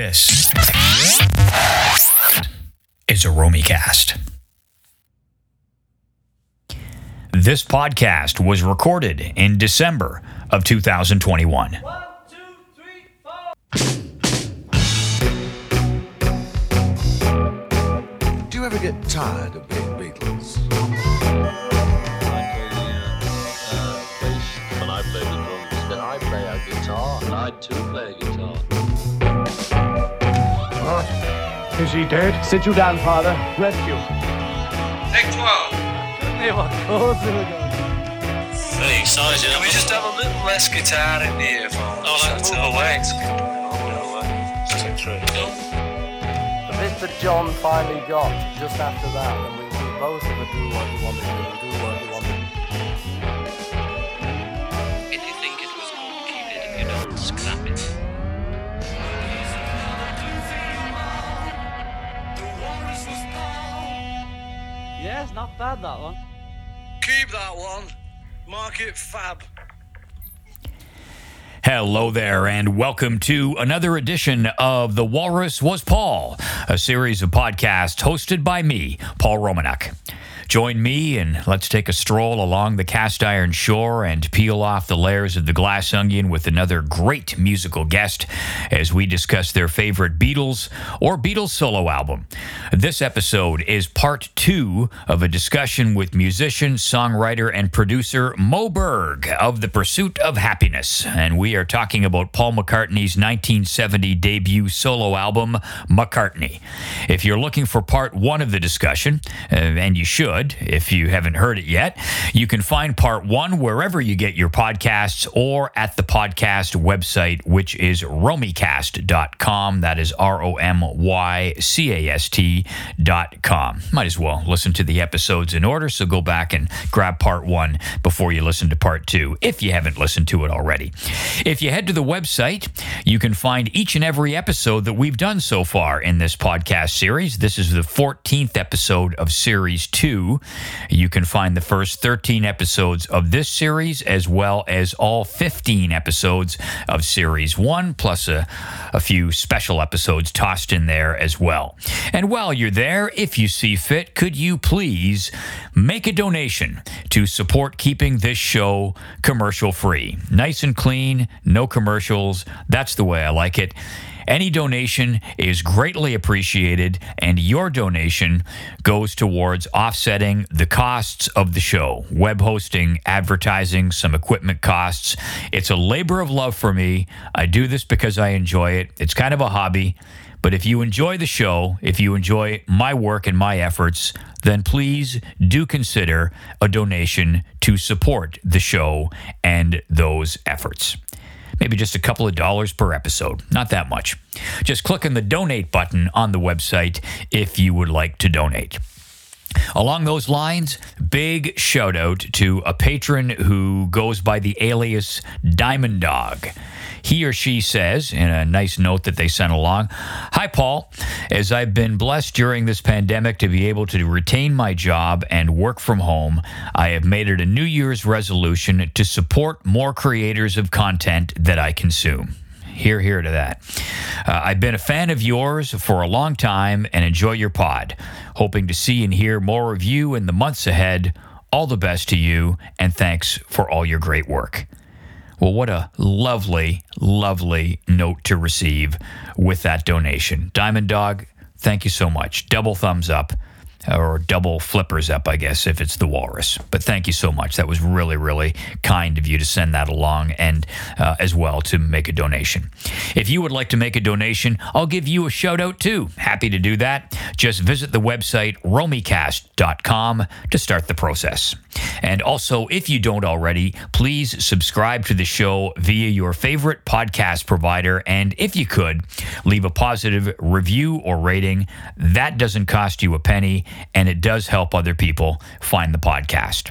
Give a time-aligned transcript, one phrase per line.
[0.00, 0.48] This
[3.06, 4.18] is a Romicast.
[7.34, 11.74] This podcast was recorded in December of 2021.
[11.74, 12.36] One, two,
[12.74, 13.52] three, four.
[18.48, 20.56] Do you ever get tired of being Beatles?
[24.80, 28.14] When uh, I play the drums, then I play a guitar, and I too play
[28.14, 28.79] a guitar.
[31.80, 32.44] Is he dead?
[32.44, 33.32] Sit you down, father.
[33.58, 33.96] Rescue.
[35.12, 35.72] Take 12.
[38.76, 39.48] Very excited.
[39.50, 42.04] Can we just have a little less guitar in the earphones?
[42.04, 42.74] Oh, like That's move all.
[42.74, 43.00] away.
[44.68, 45.20] Take three.
[45.20, 50.48] The bit that John finally got just after that, and we, we both of it
[50.52, 51.28] do what you want to do,
[51.64, 52.29] do what you want to do.
[65.10, 66.16] Yes, not bad that one.
[67.02, 67.82] Keep that one.
[68.48, 69.42] Mark it fab.
[71.64, 76.36] Hello there, and welcome to another edition of The Walrus Was Paul,
[76.68, 79.96] a series of podcasts hosted by me, Paul Romanuk.
[80.50, 84.88] Join me and let's take a stroll along the cast iron shore and peel off
[84.88, 88.26] the layers of the glass onion with another great musical guest
[88.68, 90.68] as we discuss their favorite Beatles
[91.00, 92.26] or Beatles solo album.
[92.72, 99.28] This episode is part two of a discussion with musician, songwriter, and producer Moe Berg
[99.38, 101.06] of The Pursuit of Happiness.
[101.06, 106.60] And we are talking about Paul McCartney's 1970 debut solo album, McCartney.
[107.08, 109.20] If you're looking for part one of the discussion,
[109.52, 111.98] uh, and you should if you haven't heard it yet,
[112.32, 117.44] you can find part one wherever you get your podcasts or at the podcast website,
[117.46, 119.80] which is romycast.com.
[119.80, 123.80] That is R O M Y C A S T.com.
[123.92, 127.44] Might as well listen to the episodes in order, so go back and grab part
[127.44, 130.92] one before you listen to part two, if you haven't listened to it already.
[131.44, 132.68] If you head to the website,
[133.04, 136.90] you can find each and every episode that we've done so far in this podcast
[136.90, 137.38] series.
[137.38, 140.29] This is the 14th episode of series two.
[140.88, 145.90] You can find the first 13 episodes of this series, as well as all 15
[145.92, 146.58] episodes
[146.88, 148.46] of series one, plus a,
[148.92, 151.76] a few special episodes tossed in there as well.
[152.12, 155.30] And while you're there, if you see fit, could you please
[155.74, 160.18] make a donation to support keeping this show commercial free?
[160.30, 162.44] Nice and clean, no commercials.
[162.68, 163.74] That's the way I like it.
[164.26, 168.42] Any donation is greatly appreciated, and your donation
[168.82, 175.16] goes towards offsetting the costs of the show web hosting, advertising, some equipment costs.
[175.52, 177.06] It's a labor of love for me.
[177.34, 178.90] I do this because I enjoy it.
[178.98, 179.96] It's kind of a hobby.
[180.42, 184.62] But if you enjoy the show, if you enjoy my work and my efforts, then
[184.62, 186.32] please do consider
[186.62, 189.10] a donation to support the show
[189.44, 190.96] and those efforts
[191.60, 193.42] maybe just a couple of dollars per episode.
[193.52, 194.16] Not that much.
[194.64, 197.00] Just click on the donate button on the website
[197.30, 198.78] if you would like to donate.
[199.74, 200.78] Along those lines,
[201.08, 206.48] big shout out to a patron who goes by the alias Diamond Dog.
[207.02, 210.92] He or she says, in a nice note that they sent along Hi, Paul.
[211.30, 215.56] As I've been blessed during this pandemic to be able to retain my job and
[215.56, 216.42] work from home,
[216.74, 221.58] I have made it a New Year's resolution to support more creators of content that
[221.58, 222.34] I consume.
[222.80, 223.60] Hear, hear to that.
[224.26, 227.94] Uh, I've been a fan of yours for a long time and enjoy your pod.
[228.36, 231.12] Hoping to see and hear more of you in the months ahead.
[231.52, 234.66] All the best to you, and thanks for all your great work.
[235.38, 238.96] Well, what a lovely, lovely note to receive
[239.36, 240.50] with that donation.
[240.54, 241.26] Diamond Dog,
[241.58, 242.46] thank you so much.
[242.46, 243.34] Double thumbs up.
[243.88, 246.58] Or double flippers up, I guess, if it's the walrus.
[246.70, 247.56] But thank you so much.
[247.56, 250.66] That was really, really kind of you to send that along and
[250.98, 252.70] uh, as well to make a donation.
[253.16, 256.10] If you would like to make a donation, I'll give you a shout out too.
[256.16, 257.18] Happy to do that.
[257.36, 261.56] Just visit the website romycast.com to start the process.
[262.02, 267.46] And also, if you don't already, please subscribe to the show via your favorite podcast
[267.46, 268.02] provider.
[268.06, 269.02] And if you could,
[269.44, 271.66] leave a positive review or rating.
[271.96, 276.70] That doesn't cost you a penny, and it does help other people find the podcast.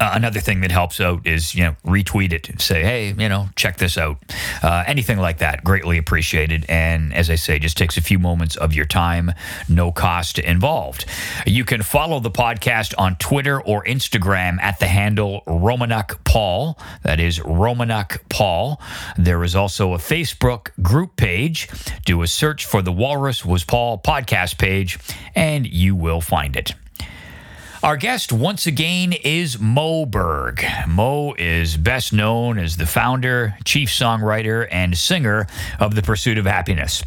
[0.00, 3.48] Uh, another thing that helps out is you know retweet it, say hey you know
[3.56, 4.18] check this out,
[4.62, 6.66] uh, anything like that, greatly appreciated.
[6.68, 9.32] And as I say, just takes a few moments of your time,
[9.68, 11.06] no cost involved.
[11.46, 16.78] You can follow the podcast on Twitter or Instagram at the handle Romanuk Paul.
[17.02, 18.80] That is Romanuk Paul.
[19.16, 21.68] There is also a Facebook group page.
[22.04, 24.98] Do a search for the Walrus Was Paul podcast page,
[25.34, 26.74] and you will find it.
[27.80, 30.64] Our guest once again is Moe Berg.
[30.88, 35.46] Moe is best known as the founder, chief songwriter, and singer
[35.78, 37.04] of The Pursuit of Happiness.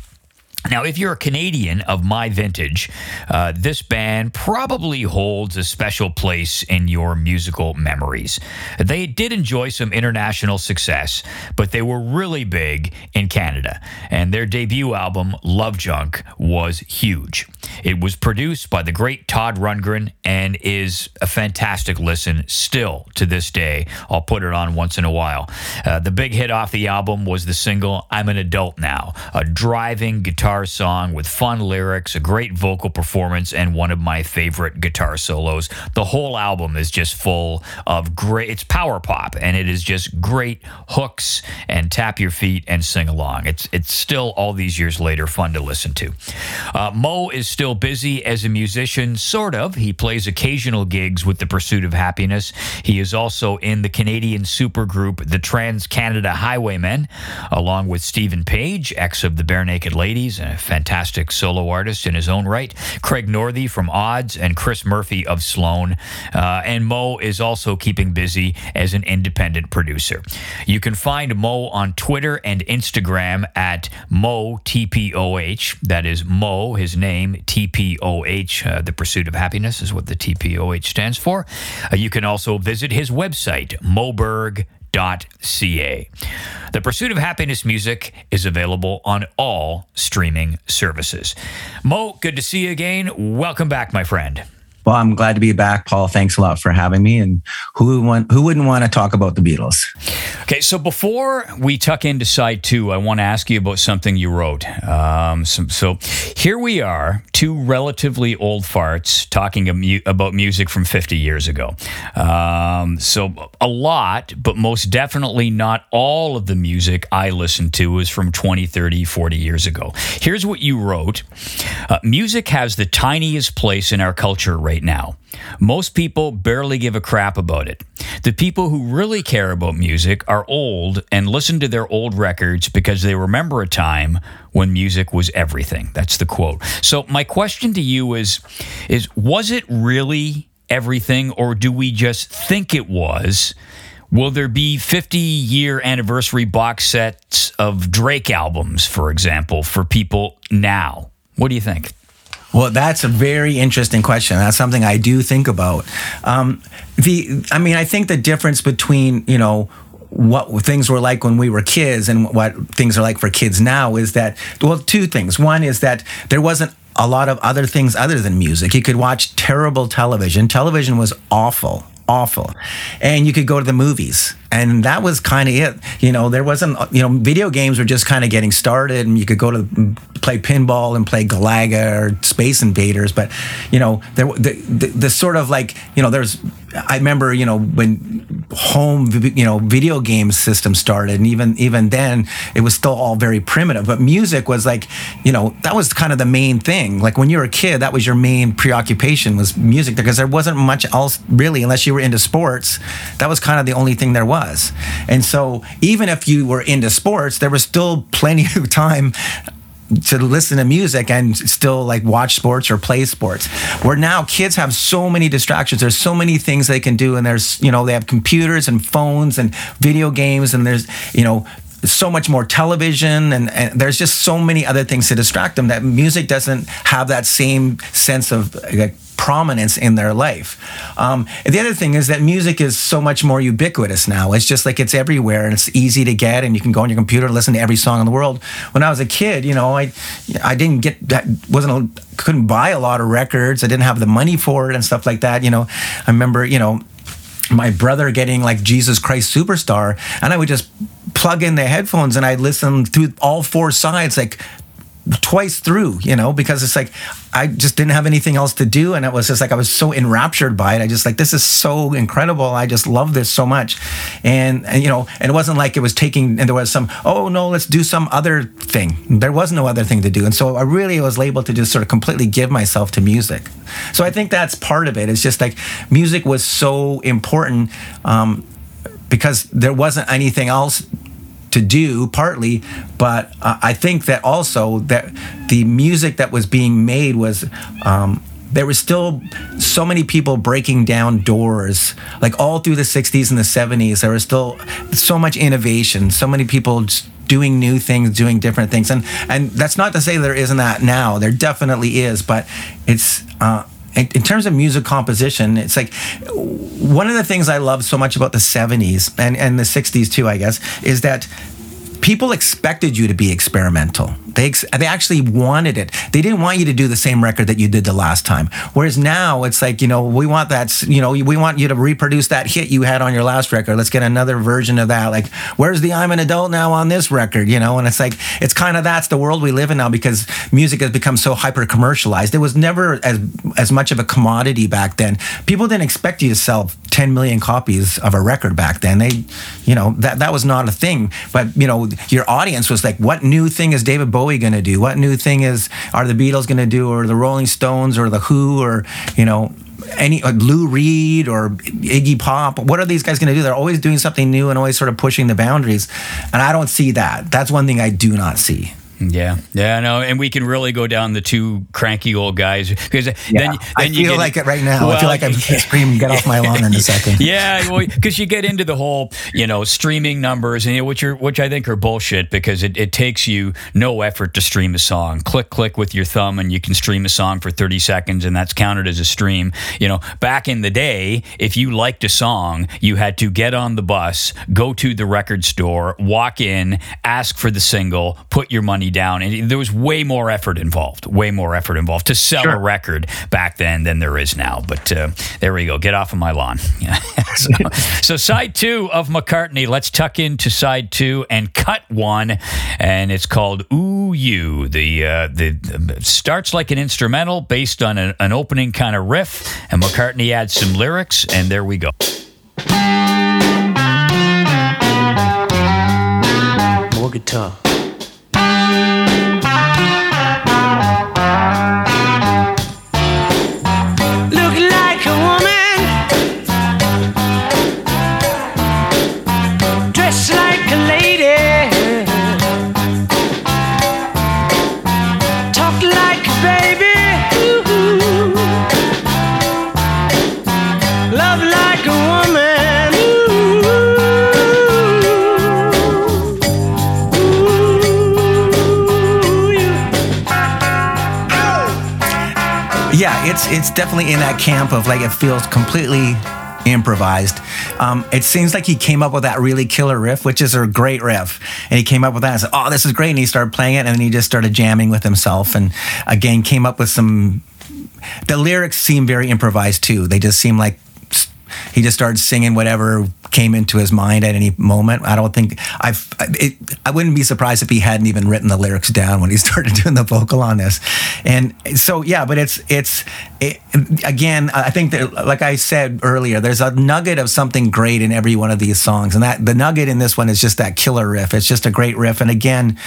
[0.69, 2.89] Now, if you're a Canadian of my vintage,
[3.27, 8.39] uh, this band probably holds a special place in your musical memories.
[8.77, 11.23] They did enjoy some international success,
[11.55, 13.81] but they were really big in Canada,
[14.11, 17.47] and their debut album, Love Junk, was huge.
[17.83, 23.25] It was produced by the great Todd Rundgren and is a fantastic listen still to
[23.25, 23.87] this day.
[24.11, 25.49] I'll put it on once in a while.
[25.83, 29.43] Uh, the big hit off the album was the single I'm an Adult Now, a
[29.43, 34.81] driving guitar song with fun lyrics, a great vocal performance, and one of my favorite
[34.81, 35.69] guitar solos.
[35.95, 40.19] The whole album is just full of great, it's power pop, and it is just
[40.19, 43.45] great hooks and tap your feet and sing along.
[43.45, 46.13] It's, it's still, all these years later, fun to listen to.
[46.75, 49.75] Uh, Moe is still busy as a musician, sort of.
[49.75, 52.51] He plays occasional gigs with the Pursuit of Happiness.
[52.83, 57.07] He is also in the Canadian supergroup, the Trans Canada Highwaymen,
[57.51, 62.27] along with Steven Page, ex of the Barenaked Ladies, a fantastic solo artist in his
[62.27, 62.73] own right.
[63.01, 65.95] Craig Northey from Odds and Chris Murphy of Sloan.
[66.33, 70.21] Uh, and Moe is also keeping busy as an independent producer.
[70.65, 75.79] You can find Moe on Twitter and Instagram at Moe TPOH.
[75.81, 78.65] That is Moe, his name, TPOH.
[78.65, 81.45] Uh, the Pursuit of Happiness is what the TPOH stands for.
[81.91, 83.81] Uh, you can also visit his website,
[84.93, 86.09] moeberg.ca.
[86.73, 91.35] The Pursuit of Happiness music is available on all streaming services.
[91.83, 93.37] Moe, good to see you again.
[93.37, 94.43] Welcome back, my friend.
[94.85, 96.07] Well, I'm glad to be back, Paul.
[96.07, 97.19] Thanks a lot for having me.
[97.19, 97.41] And
[97.75, 99.85] who want, who wouldn't want to talk about the Beatles?
[100.43, 104.17] Okay, so before we tuck into side two, I want to ask you about something
[104.17, 104.65] you wrote.
[104.83, 105.97] Um, so, so,
[106.35, 109.69] here we are, two relatively old farts talking
[110.05, 111.75] about music from 50 years ago.
[112.15, 117.99] Um, so a lot, but most definitely not all of the music I listened to
[117.99, 119.93] is from 20, 30, 40 years ago.
[120.19, 121.23] Here's what you wrote
[121.89, 125.17] uh, Music has the tiniest place in our culture right now.
[125.59, 127.83] Most people barely give a crap about it.
[128.23, 132.69] The people who really care about music are old and listen to their old records
[132.69, 134.19] because they remember a time
[134.53, 135.89] when music was everything.
[135.93, 136.63] That's the quote.
[136.81, 138.39] So my question to you is
[138.87, 143.53] is was it really everything or do we just think it was?
[144.09, 150.39] Will there be 50 year anniversary box sets of Drake albums, for example, for people
[150.49, 151.11] now?
[151.35, 151.91] What do you think?
[152.53, 154.37] Well, that's a very interesting question.
[154.37, 155.85] That's something I do think about.
[156.23, 156.61] Um,
[156.97, 159.69] the, I mean, I think the difference between you know
[160.09, 163.61] what things were like when we were kids and what things are like for kids
[163.61, 165.39] now is that well, two things.
[165.39, 168.73] One is that there wasn't a lot of other things other than music.
[168.73, 170.49] You could watch terrible television.
[170.49, 172.51] Television was awful awful.
[172.99, 174.35] And you could go to the movies.
[174.51, 175.79] And that was kind of it.
[176.01, 179.07] You know, there wasn't, uh, you know, video games were just kind of getting started
[179.07, 183.13] and you could go to mm, play pinball and play Galaga or Space Invaders.
[183.13, 183.31] But,
[183.71, 186.37] you know, there, the, the, the sort of like, you know, there's,
[186.73, 191.89] I remember, you know, when home, you know, video game system started, and even even
[191.89, 193.85] then, it was still all very primitive.
[193.85, 194.87] But music was like,
[195.23, 196.99] you know, that was kind of the main thing.
[196.99, 200.27] Like when you were a kid, that was your main preoccupation was music because there
[200.27, 202.79] wasn't much else really, unless you were into sports.
[203.17, 204.71] That was kind of the only thing there was.
[205.07, 209.13] And so even if you were into sports, there was still plenty of time
[210.05, 213.47] to listen to music and still like watch sports or play sports.
[213.83, 215.81] Where now kids have so many distractions.
[215.81, 218.85] There's so many things they can do, and there's you know they have computers and
[218.85, 221.45] phones and video games, and there's you know
[221.83, 225.67] so much more television and, and, there's just so many other things to distract them
[225.69, 230.57] that music doesn't have that same sense of like, prominence in their life.
[230.97, 234.33] Um, the other thing is that music is so much more ubiquitous now.
[234.33, 236.89] It's just like it's everywhere and it's easy to get, and you can go on
[236.89, 238.43] your computer and listen to every song in the world.
[238.71, 239.93] When I was a kid, you know, I
[240.43, 243.63] I didn't get that wasn't a, couldn't buy a lot of records.
[243.63, 245.43] I didn't have the money for it and stuff like that.
[245.43, 245.67] You know,
[246.07, 246.79] I remember you know
[247.51, 250.67] my brother getting like Jesus Christ Superstar, and I would just
[251.21, 254.39] plug in the headphones and I'd listen through all four sides, like
[255.21, 256.91] twice through, you know, because it's like
[257.31, 259.69] I just didn't have anything else to do, and it was just like I was
[259.69, 260.81] so enraptured by it.
[260.81, 262.45] I just like this is so incredible.
[262.45, 263.77] I just love this so much,
[264.23, 266.89] and, and you know, and it wasn't like it was taking and there was some
[267.05, 269.19] oh no, let's do some other thing.
[269.19, 271.71] There was no other thing to do, and so I really was able to just
[271.71, 273.43] sort of completely give myself to music.
[273.93, 275.07] So I think that's part of it.
[275.07, 275.55] It's just like
[275.91, 277.69] music was so important.
[278.03, 278.47] Um,
[279.09, 280.87] because there wasn't anything else
[281.51, 282.61] to do partly
[282.97, 285.11] but uh, i think that also that
[285.49, 287.45] the music that was being made was
[287.85, 289.21] um, there was still
[289.59, 294.11] so many people breaking down doors like all through the 60s and the 70s there
[294.11, 294.57] was still
[294.91, 296.85] so much innovation so many people
[297.27, 300.81] doing new things doing different things and and that's not to say there isn't that
[300.81, 302.45] now there definitely is but
[302.87, 303.63] it's uh,
[303.95, 305.93] in, terms of music composition, it's like
[306.33, 310.11] one of the things I love so much about the 70s and, and the 60s
[310.11, 311.27] too, I guess, is that
[312.01, 314.15] people expected you to be experimental.
[314.35, 315.91] They ex- they actually wanted it.
[316.11, 318.49] They didn't want you to do the same record that you did the last time.
[318.73, 321.75] Whereas now it's like you know we want that you know we want you to
[321.75, 323.75] reproduce that hit you had on your last record.
[323.75, 325.07] Let's get another version of that.
[325.07, 327.47] Like where's the I'm an adult now on this record?
[327.47, 329.89] You know, and it's like it's kind of that's the world we live in now
[329.89, 332.35] because music has become so hyper commercialized.
[332.35, 333.19] It was never as
[333.57, 335.17] as much of a commodity back then.
[335.45, 338.99] People didn't expect you to sell 10 million copies of a record back then.
[338.99, 339.23] They,
[339.65, 341.11] you know, that that was not a thing.
[341.33, 344.61] But you know, your audience was like, what new thing is David Bowie going to
[344.61, 344.79] do?
[344.79, 348.09] What new thing is are the Beatles going to do, or the Rolling Stones, or
[348.09, 348.85] the Who, or
[349.15, 349.53] you know.
[349.97, 353.41] Any uh, Lou Reed or Iggy Pop, what are these guys going to do?
[353.41, 355.87] They're always doing something new and always sort of pushing the boundaries,
[356.31, 357.31] and I don't see that.
[357.31, 358.73] That's one thing I do not see.
[359.09, 363.05] Yeah, yeah, no, and we can really go down the two cranky old guys because
[363.05, 364.89] then, then I you feel get, like it right now.
[364.89, 367.19] I feel like I'm screaming, "Get off my lawn!" in a second.
[367.19, 371.03] yeah, because you get into the whole, you know, streaming numbers, and you know, which
[371.03, 374.75] are which I think are bullshit because it, it takes you no effort to stream
[374.75, 375.21] a song.
[375.21, 378.35] Click, click with your thumb, and you can stream a song for thirty seconds, and
[378.35, 379.51] that's counted as a stream.
[379.79, 383.53] You know, back in the day, if you liked a song, you had to get
[383.53, 388.51] on the bus, go to the record store, walk in, ask for the single, put
[388.51, 391.05] your money down, and there was way more effort involved.
[391.05, 394.61] Way more effort involved to sell a record back then than there is now.
[394.67, 395.77] But uh, there we go.
[395.77, 396.57] Get off of my lawn.
[397.35, 397.49] so,
[398.01, 399.67] so side two of McCartney.
[399.67, 402.37] Let's tuck into side two and cut one,
[402.79, 407.97] and it's called "Oo You." The uh, the the- starts like an instrumental based on
[407.97, 411.91] a, an opening kind of riff, and McCartney adds some lyrics, and there we go.
[416.99, 417.57] More guitar.
[453.31, 456.15] It's it's definitely in that camp of like it feels completely
[456.65, 457.39] improvised.
[457.79, 460.67] Um, it seems like he came up with that really killer riff, which is a
[460.67, 463.19] great riff, and he came up with that and said, "Oh, this is great," and
[463.19, 465.71] he started playing it, and then he just started jamming with himself, and
[466.05, 467.41] again came up with some.
[468.27, 470.07] The lyrics seem very improvised too.
[470.07, 470.77] They just seem like
[471.73, 475.03] he just started singing whatever came into his mind at any moment.
[475.03, 476.07] I don't think I've.
[476.19, 479.37] It, I wouldn't be surprised if he hadn't even written the lyrics down when he
[479.47, 480.79] started doing the vocal on this.
[481.25, 483.03] And so yeah, but it's it's
[483.39, 483.59] it,
[484.05, 484.49] again.
[484.51, 488.35] I think that like I said earlier, there's a nugget of something great in every
[488.35, 491.09] one of these songs, and that the nugget in this one is just that killer
[491.09, 491.33] riff.
[491.33, 492.77] It's just a great riff, and again,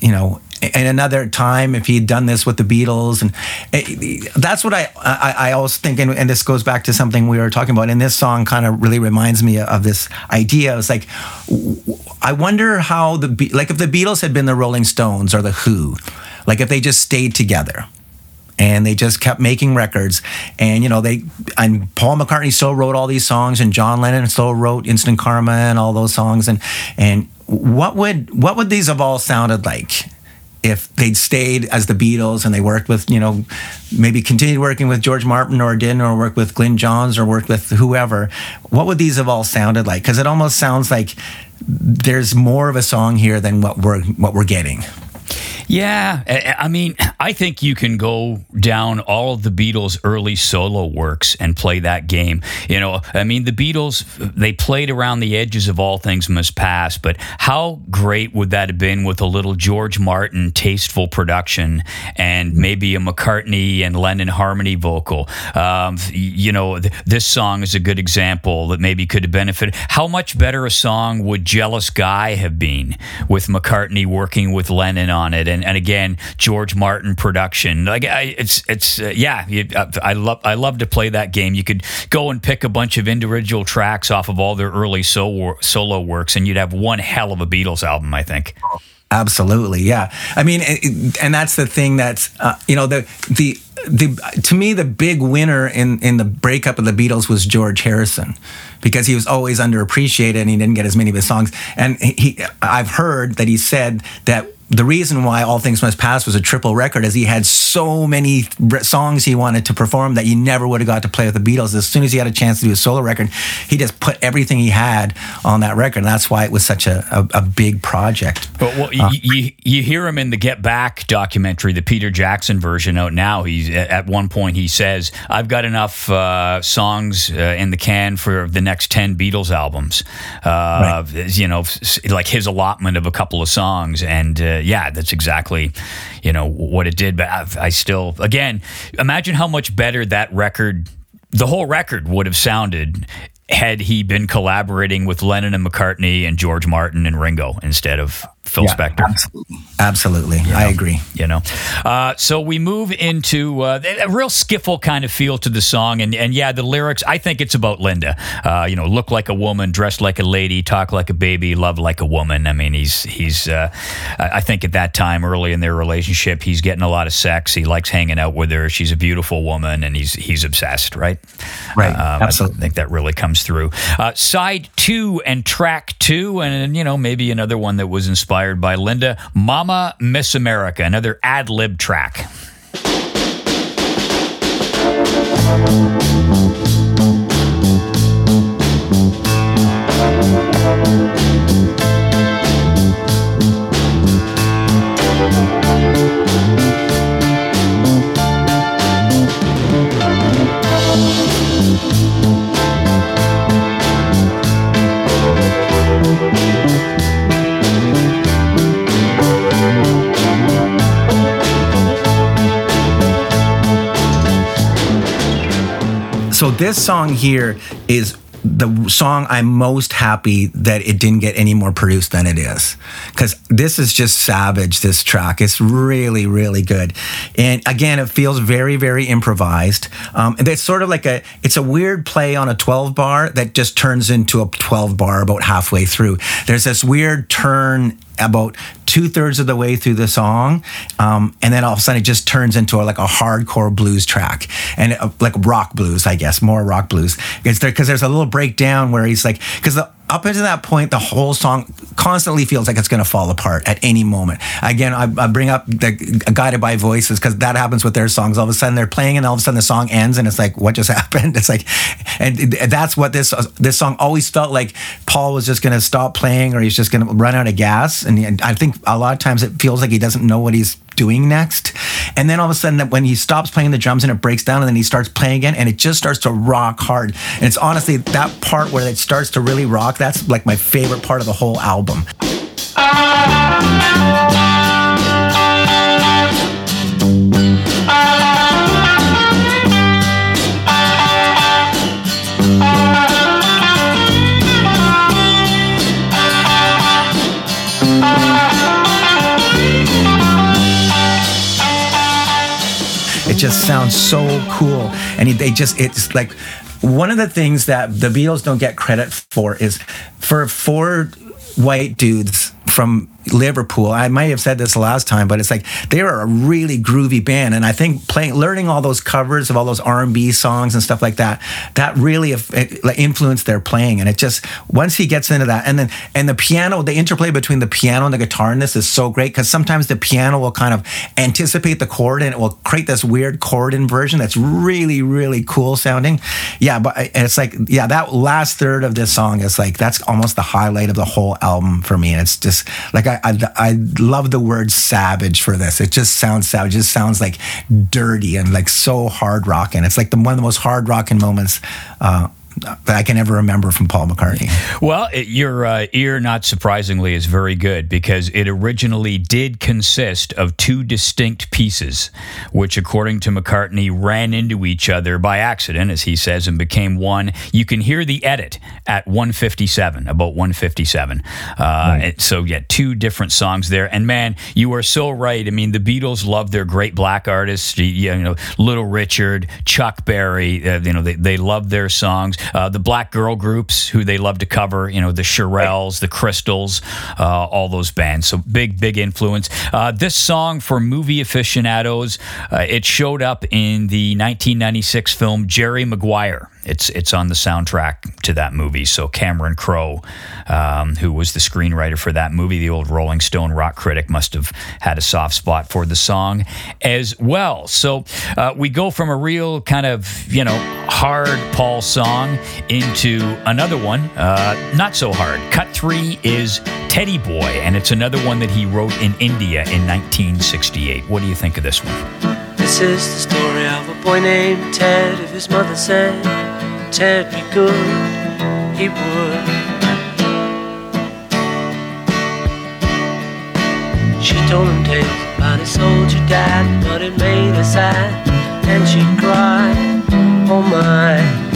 [0.00, 3.32] you know in another time if he'd done this with the beatles and
[3.72, 7.28] it, that's what I, I i always think and, and this goes back to something
[7.28, 10.76] we were talking about and this song kind of really reminds me of this idea.
[10.78, 11.06] It's like
[12.20, 15.52] i wonder how the like if the beatles had been the rolling stones or the
[15.52, 15.96] who
[16.46, 17.86] like if they just stayed together
[18.58, 20.20] and they just kept making records
[20.58, 21.22] and you know they
[21.56, 25.52] and paul mccartney still wrote all these songs and john lennon still wrote instant karma
[25.52, 26.60] and all those songs and
[26.96, 30.06] and what would what would these have all sounded like
[30.68, 33.44] if they'd stayed as the Beatles and they worked with, you know,
[33.96, 37.48] maybe continued working with George Martin or didn't, or worked with Glyn Johns or worked
[37.48, 38.28] with whoever,
[38.70, 40.02] what would these have all sounded like?
[40.02, 41.14] Because it almost sounds like
[41.66, 44.84] there's more of a song here than what we're what we're getting.
[45.68, 50.86] Yeah, I mean, I think you can go down all of the Beatles' early solo
[50.86, 52.40] works and play that game.
[52.70, 54.04] You know, I mean, the Beatles,
[54.34, 58.70] they played around the edges of All Things Must Pass, but how great would that
[58.70, 61.84] have been with a little George Martin tasteful production
[62.16, 65.28] and maybe a McCartney and Lennon harmony vocal?
[65.54, 69.74] Um, you know, th- this song is a good example that maybe could have benefited.
[69.88, 72.96] How much better a song would Jealous Guy have been
[73.28, 75.48] with McCartney working with Lennon on it?
[75.48, 77.84] And, and again, George Martin production.
[77.84, 79.46] Like I, it's it's uh, yeah.
[79.48, 81.54] You, uh, I love I love to play that game.
[81.54, 85.02] You could go and pick a bunch of individual tracks off of all their early
[85.02, 88.14] solo solo works, and you'd have one hell of a Beatles album.
[88.14, 88.54] I think.
[89.10, 90.12] Absolutely, yeah.
[90.36, 90.60] I mean,
[91.22, 93.56] and that's the thing that's uh, you know the the
[93.88, 97.80] the to me the big winner in in the breakup of the Beatles was George
[97.80, 98.34] Harrison
[98.82, 101.52] because he was always underappreciated and he didn't get as many of his songs.
[101.74, 104.46] And he, I've heard that he said that.
[104.70, 108.06] The reason why All Things Must Pass was a triple record is he had so
[108.06, 108.44] many
[108.82, 111.40] songs he wanted to perform that he never would have got to play with the
[111.40, 111.74] Beatles.
[111.74, 113.30] As soon as he had a chance to do a solo record,
[113.68, 116.00] he just put everything he had on that record.
[116.00, 118.48] And that's why it was such a, a, a big project.
[118.58, 122.60] But well, you, you you hear him in the Get Back documentary, the Peter Jackson
[122.60, 123.44] version out now.
[123.44, 128.16] He's at one point he says, "I've got enough uh, songs uh, in the can
[128.16, 130.04] for the next ten Beatles albums."
[130.44, 131.64] Uh, You know,
[132.08, 135.72] like his allotment of a couple of songs, and yeah, that's exactly
[136.22, 137.16] you know what it did.
[137.16, 138.62] But I, I still, again,
[138.98, 140.88] imagine how much better that record,
[141.30, 143.06] the whole record, would have sounded.
[143.50, 148.26] Had he been collaborating with Lennon and McCartney and George Martin and Ringo instead of
[148.48, 149.04] Phil Yeah, Spector?
[149.08, 149.56] Absolutely.
[149.78, 150.38] Absolutely.
[150.52, 151.00] I agree.
[151.14, 151.40] you know.
[151.84, 156.00] Uh, so we move into uh, a real skiffle kind of feel to the song,
[156.00, 157.02] and and yeah, the lyrics.
[157.06, 158.16] I think it's about Linda.
[158.44, 161.54] Uh, you know, look like a woman, dress like a lady, talk like a baby,
[161.54, 162.46] love like a woman.
[162.46, 163.48] I mean, he's he's.
[163.48, 163.70] Uh,
[164.18, 167.12] I I think at that time, early in their relationship, he's getting a lot of
[167.12, 167.54] sex.
[167.54, 168.68] He likes hanging out with her.
[168.68, 170.94] She's a beautiful woman, and he's he's obsessed.
[170.96, 171.18] Right.
[171.76, 171.92] Right.
[171.92, 172.58] Um, Absolutely.
[172.58, 173.70] I think that really comes through.
[173.98, 178.37] Uh, side two and track two, and you know maybe another one that was inspired
[178.60, 182.28] by Linda, "Momma Miss America," another ad lib track.
[216.48, 217.58] So this song here
[217.88, 222.38] is the song I'm most happy that it didn't get any more produced than it
[222.38, 222.78] is.
[223.08, 225.42] Because this is just savage, this track.
[225.42, 226.94] It's really, really good.
[227.36, 229.88] And again, it feels very, very improvised.
[230.14, 233.28] Um, and it's sort of like a, it's a weird play on a 12 bar
[233.28, 236.16] that just turns into a 12 bar about halfway through.
[236.46, 238.56] There's this weird turn about
[238.88, 240.64] two thirds of the way through the song,
[240.98, 243.74] um, and then all of a sudden it just turns into a, like a hardcore
[243.74, 247.18] blues track and uh, like rock blues, I guess, more rock blues.
[247.44, 250.62] It's there because there's a little breakdown where he's like, because the up until that
[250.62, 254.40] point, the whole song constantly feels like it's going to fall apart at any moment.
[254.62, 255.92] Again, I, I bring up the
[256.32, 258.38] Guided by Voices because that happens with their songs.
[258.38, 260.26] All of a sudden, they're playing, and all of a sudden, the song ends, and
[260.26, 261.36] it's like, what just happened?
[261.36, 261.66] It's like,
[262.20, 264.74] and that's what this this song always felt like.
[265.06, 267.56] Paul was just going to stop playing, or he's just going to run out of
[267.56, 268.04] gas.
[268.04, 270.76] And I think a lot of times it feels like he doesn't know what he's
[270.98, 271.72] doing next.
[272.16, 274.20] And then all of a sudden, that when he stops playing the drums and it
[274.20, 277.14] breaks down, and then he starts playing again, and it just starts to rock hard.
[277.36, 279.96] And it's honestly that part where it starts to really rock.
[279.96, 282.04] That's like my favorite part of the whole album.
[287.90, 287.97] It
[303.38, 304.18] just sounds so
[304.50, 304.90] cool.
[305.18, 306.32] And they just, it's like
[306.80, 309.78] one of the things that the Beatles don't get credit for is
[310.18, 311.10] for four
[311.56, 313.90] white dudes from Liverpool.
[313.90, 317.22] I might have said this last time, but it's like they are a really groovy
[317.22, 320.32] band, and I think playing, learning all those covers of all those R and B
[320.32, 321.42] songs and stuff like that,
[321.74, 322.34] that really
[322.96, 324.00] influenced their playing.
[324.00, 327.30] And it just once he gets into that, and then and the piano, the interplay
[327.30, 330.38] between the piano and the guitar in this is so great because sometimes the piano
[330.38, 334.36] will kind of anticipate the chord and it will create this weird chord inversion that's
[334.36, 336.20] really really cool sounding.
[336.60, 340.36] Yeah, but it's like yeah, that last third of this song is like that's almost
[340.36, 343.78] the highlight of the whole album for me, and it's just like I, I, I
[343.98, 345.80] love the word savage for this.
[345.80, 346.74] It just sounds savage.
[346.74, 347.38] It just sounds like
[347.90, 349.84] dirty and like so hard rocking.
[349.84, 351.60] It's like the one of the most hard rocking moments
[352.00, 352.28] uh,
[352.62, 354.48] that I can ever remember from Paul McCartney.
[354.80, 360.32] Well, it, your uh, ear, not surprisingly, is very good because it originally did consist
[360.34, 362.10] of two distinct pieces,
[362.52, 366.96] which, according to McCartney, ran into each other by accident, as he says, and became
[366.96, 367.32] one.
[367.52, 371.22] You can hear the edit at 157, about 157.
[371.58, 373.92] Uh, and So, yeah, two different songs there.
[373.92, 375.46] And man, you are so right.
[375.46, 380.04] I mean, the Beatles love their great black artists, you- you know, Little Richard, Chuck
[380.04, 382.36] Berry, uh, you know, they, they love their songs.
[382.54, 386.08] Uh, the black girl groups who they love to cover, you know, the Shirelles, the
[386.08, 386.82] Crystals,
[387.18, 388.26] uh, all those bands.
[388.26, 389.48] So big, big influence.
[389.72, 392.18] Uh, this song for movie aficionados,
[392.50, 396.50] uh, it showed up in the 1996 film Jerry Maguire.
[396.68, 398.84] It's it's on the soundtrack to that movie.
[398.84, 400.02] So Cameron Crowe,
[400.46, 404.34] um, who was the screenwriter for that movie, the old Rolling Stone rock critic, must
[404.34, 404.50] have
[404.80, 406.44] had a soft spot for the song
[406.82, 407.66] as well.
[407.66, 408.04] So
[408.36, 410.56] uh, we go from a real kind of you know
[410.88, 415.40] hard Paul song into another one, uh, not so hard.
[415.52, 419.86] Cut three is Teddy Boy, and it's another one that he wrote in India in
[419.86, 421.08] 1968.
[421.08, 422.38] What do you think of this one?
[422.56, 425.18] This is the story of a boy named Ted.
[425.20, 426.57] If his mother said
[426.90, 429.44] Ted be good, he would.
[434.22, 438.28] She told him tales about his soldier dad, but it made her sad,
[438.66, 440.02] and she cried,
[440.50, 441.48] Oh my.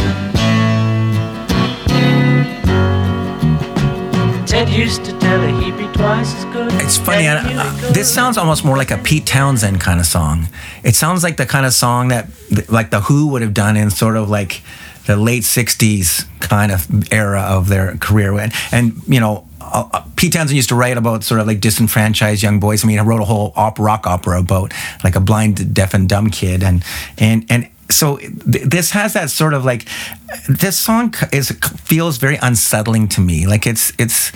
[4.47, 6.73] Ted used to tell her he'd be twice as good.
[6.75, 7.27] It's funny.
[7.27, 10.49] I, uh, this sounds almost more like a Pete Townshend kind of song.
[10.85, 12.29] It sounds like the kind of song that,
[12.69, 14.61] like the Who would have done in sort of like
[15.07, 18.39] the late '60s kind of era of their career.
[18.39, 21.61] And, and you know, uh, uh, Pete Townshend used to write about sort of like
[21.61, 22.85] disenfranchised young boys.
[22.85, 24.73] I mean, he wrote a whole op- rock opera about
[25.05, 26.85] like a blind, deaf, and dumb kid, and
[27.19, 29.87] and and so th- this has that sort of like
[30.49, 31.51] this song is
[31.85, 33.47] feels very unsettling to me.
[33.47, 34.33] Like it's it's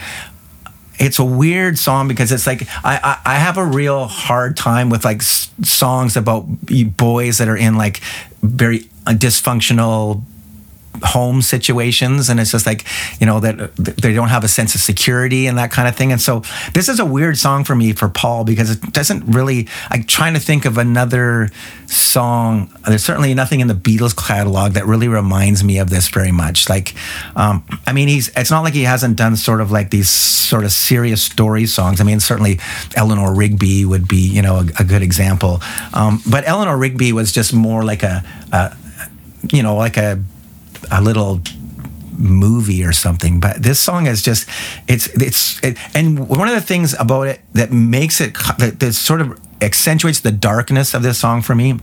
[0.98, 4.88] it's a weird song because it's like I, I, I have a real hard time
[4.88, 6.46] with like s- songs about
[6.96, 8.00] boys that are in like
[8.42, 10.22] very uh, dysfunctional
[11.02, 12.84] home situations and it's just like
[13.20, 16.12] you know that they don't have a sense of security and that kind of thing.
[16.12, 19.68] And so this is a weird song for me for paul because it doesn't really
[19.90, 21.50] i'm trying to think of another
[21.86, 22.72] song.
[22.86, 26.68] There's certainly nothing in the beatles catalog that really reminds me of this very much.
[26.68, 26.94] Like
[27.34, 30.64] um, i mean he's it's not like he hasn't done sort of like these sort
[30.64, 32.00] of serious story songs.
[32.00, 32.58] I mean certainly
[32.94, 35.60] eleanor rigby would be you know a, a good example.
[35.94, 38.76] Um, but eleanor rigby was just more like a, a
[39.52, 40.22] you know like a
[40.90, 41.40] a little
[42.18, 44.48] movie or something but this song is just
[44.88, 48.92] it's it's it, and one of the things about it that makes it that, that
[48.94, 51.78] sort of accentuates the darkness of this song for me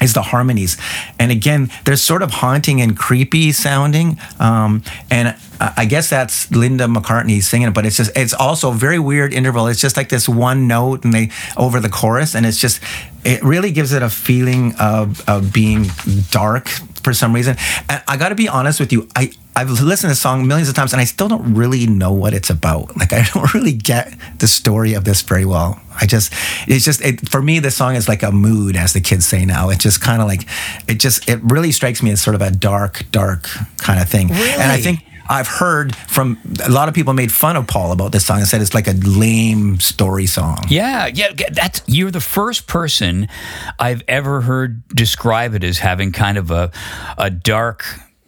[0.00, 0.76] is the harmonies
[1.18, 6.84] and again they're sort of haunting and creepy sounding um, and I guess that's Linda
[6.84, 9.68] McCartney singing it, but it's just it's also very weird interval.
[9.68, 12.82] It's just like this one note and they over the chorus, and it's just
[13.24, 15.86] it really gives it a feeling of of being
[16.30, 16.68] dark
[17.06, 17.56] for some reason.
[17.88, 20.68] And I got to be honest with you, I I've listened to the song millions
[20.68, 22.94] of times, and I still don't really know what it's about.
[23.06, 25.80] Like I don't really get the story of this very well.
[26.00, 26.32] I just
[26.66, 29.44] it's just it, for me, this song is like a mood, as the kids say
[29.44, 29.70] now.
[29.70, 30.42] It's just kind of like
[30.88, 34.30] it just it really strikes me as sort of a dark, dark kind of thing.
[34.32, 35.00] And I think.
[35.28, 38.46] I've heard from a lot of people made fun of Paul about this song and
[38.46, 40.58] said it's like a lame story song.
[40.68, 43.28] Yeah, yeah, that's you're the first person
[43.78, 46.70] I've ever heard describe it as having kind of a
[47.18, 47.84] a dark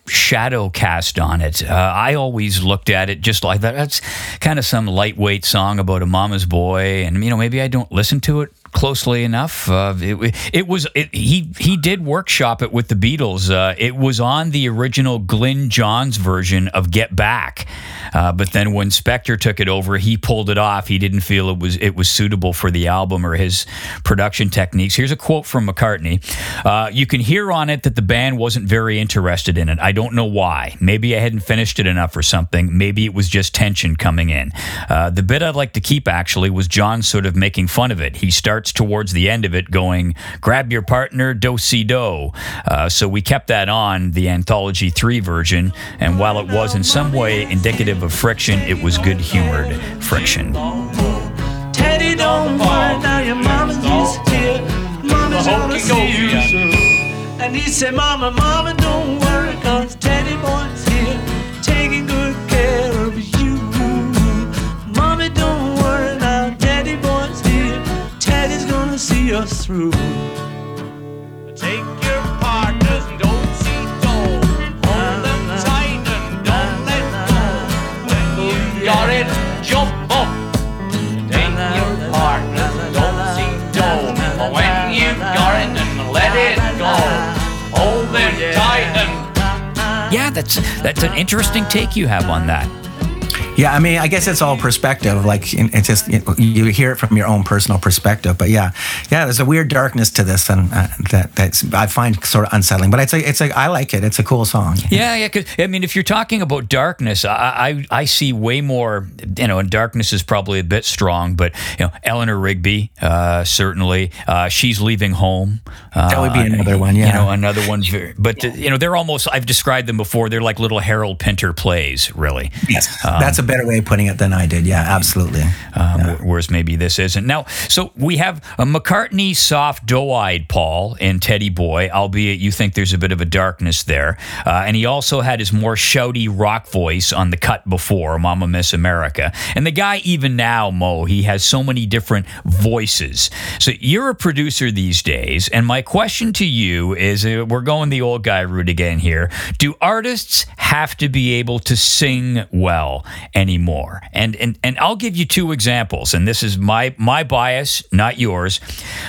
[0.09, 1.63] shadow cast on it.
[1.63, 3.75] Uh, I always looked at it just like that.
[3.75, 4.01] That's
[4.39, 7.91] kind of some lightweight song about a mama's boy, and you know maybe I don't
[7.93, 9.69] listen to it closely enough.
[9.69, 13.51] Uh, it, it was it, he he did workshop it with the Beatles.
[13.51, 17.67] Uh, it was on the original Glyn Johns version of Get Back,
[18.15, 20.89] uh, but then when Spector took it over, he pulled it off.
[20.89, 23.67] He didn't feel it was it was suitable for the album or his
[24.05, 24.95] production techniques.
[24.95, 26.23] Here's a quote from McCartney:
[26.65, 29.79] uh, "You can hear on it that the band wasn't very interested in it.
[29.79, 30.77] I don't know why.
[30.81, 32.77] Maybe I hadn't finished it enough or something.
[32.77, 34.53] Maybe it was just tension coming in.
[34.89, 38.01] Uh, the bit I'd like to keep actually was John sort of making fun of
[38.01, 38.17] it.
[38.17, 42.33] He starts towards the end of it going, grab your partner, do si do.
[42.67, 46.83] Uh, so we kept that on the Anthology 3 version, and while it was in
[46.83, 50.53] some way indicative of friction, it was good humored friction.
[51.73, 54.61] Teddy, don't worry, now your mama's is here.
[55.05, 57.41] Mama's gonna see you soon.
[57.41, 60.78] And he said, Mama, Mama, don't worry, cause Teddy boy's
[69.33, 69.91] us through.
[71.55, 74.41] Take your partners and don't see dull.
[74.87, 77.43] Hold them tight and don't let go.
[78.09, 79.27] When you got it,
[79.63, 80.29] jump up.
[81.31, 84.15] Take your partners and don't see dull.
[84.53, 86.95] When you got it, then let it go.
[87.77, 92.88] Hold them tight and Yeah, that's that's an interesting take you have on that.
[93.59, 95.25] Yeah, I mean, I guess it's all perspective.
[95.25, 98.39] Like, it's just you you hear it from your own personal perspective.
[98.39, 98.71] But yeah,
[99.11, 102.53] yeah, there's a weird darkness to this, and uh, that that's I find sort of
[102.53, 102.91] unsettling.
[102.93, 104.05] But it's a, it's a, I like it.
[104.05, 104.77] It's a cool song.
[104.91, 105.29] Yeah, yeah.
[105.29, 109.09] 'cause, I mean, if you're talking about darkness, I, I I see way more.
[109.37, 113.43] You know, and darkness is probably a bit strong, but you know, Eleanor Rigby, uh,
[113.45, 115.61] certainly, uh, she's leaving home.
[115.95, 117.83] Uh, That would be another one, Yeah, You know, another one.
[117.83, 119.27] very- But uh, you know, they're almost.
[119.33, 120.29] I've described them before.
[120.29, 122.53] They're like little Harold Pinter plays, really.
[122.69, 124.67] Yes, that's a better way of putting it than I did.
[124.67, 125.43] Yeah, absolutely.
[125.75, 127.27] um, wh- whereas maybe this isn't.
[127.27, 132.75] Now, so we have a McCartney soft doe-eyed Paul in Teddy Boy, albeit you think
[132.75, 134.17] there's a bit of a darkness there.
[134.47, 138.47] Uh, and he also had his more shouty rock voice on the cut before, Momma
[138.47, 139.33] Miss America.
[139.57, 143.31] And the guy, even now, Moe, he has so many different voices.
[143.59, 147.89] So you're a producer these days, and my question to you is: uh, We're going
[147.89, 149.31] the old guy route again here.
[149.59, 153.05] Do artists have to be able to sing well
[153.39, 154.03] anymore?
[154.13, 158.19] And and and I'll give you two examples, and this is my my bias, not
[158.19, 158.61] yours.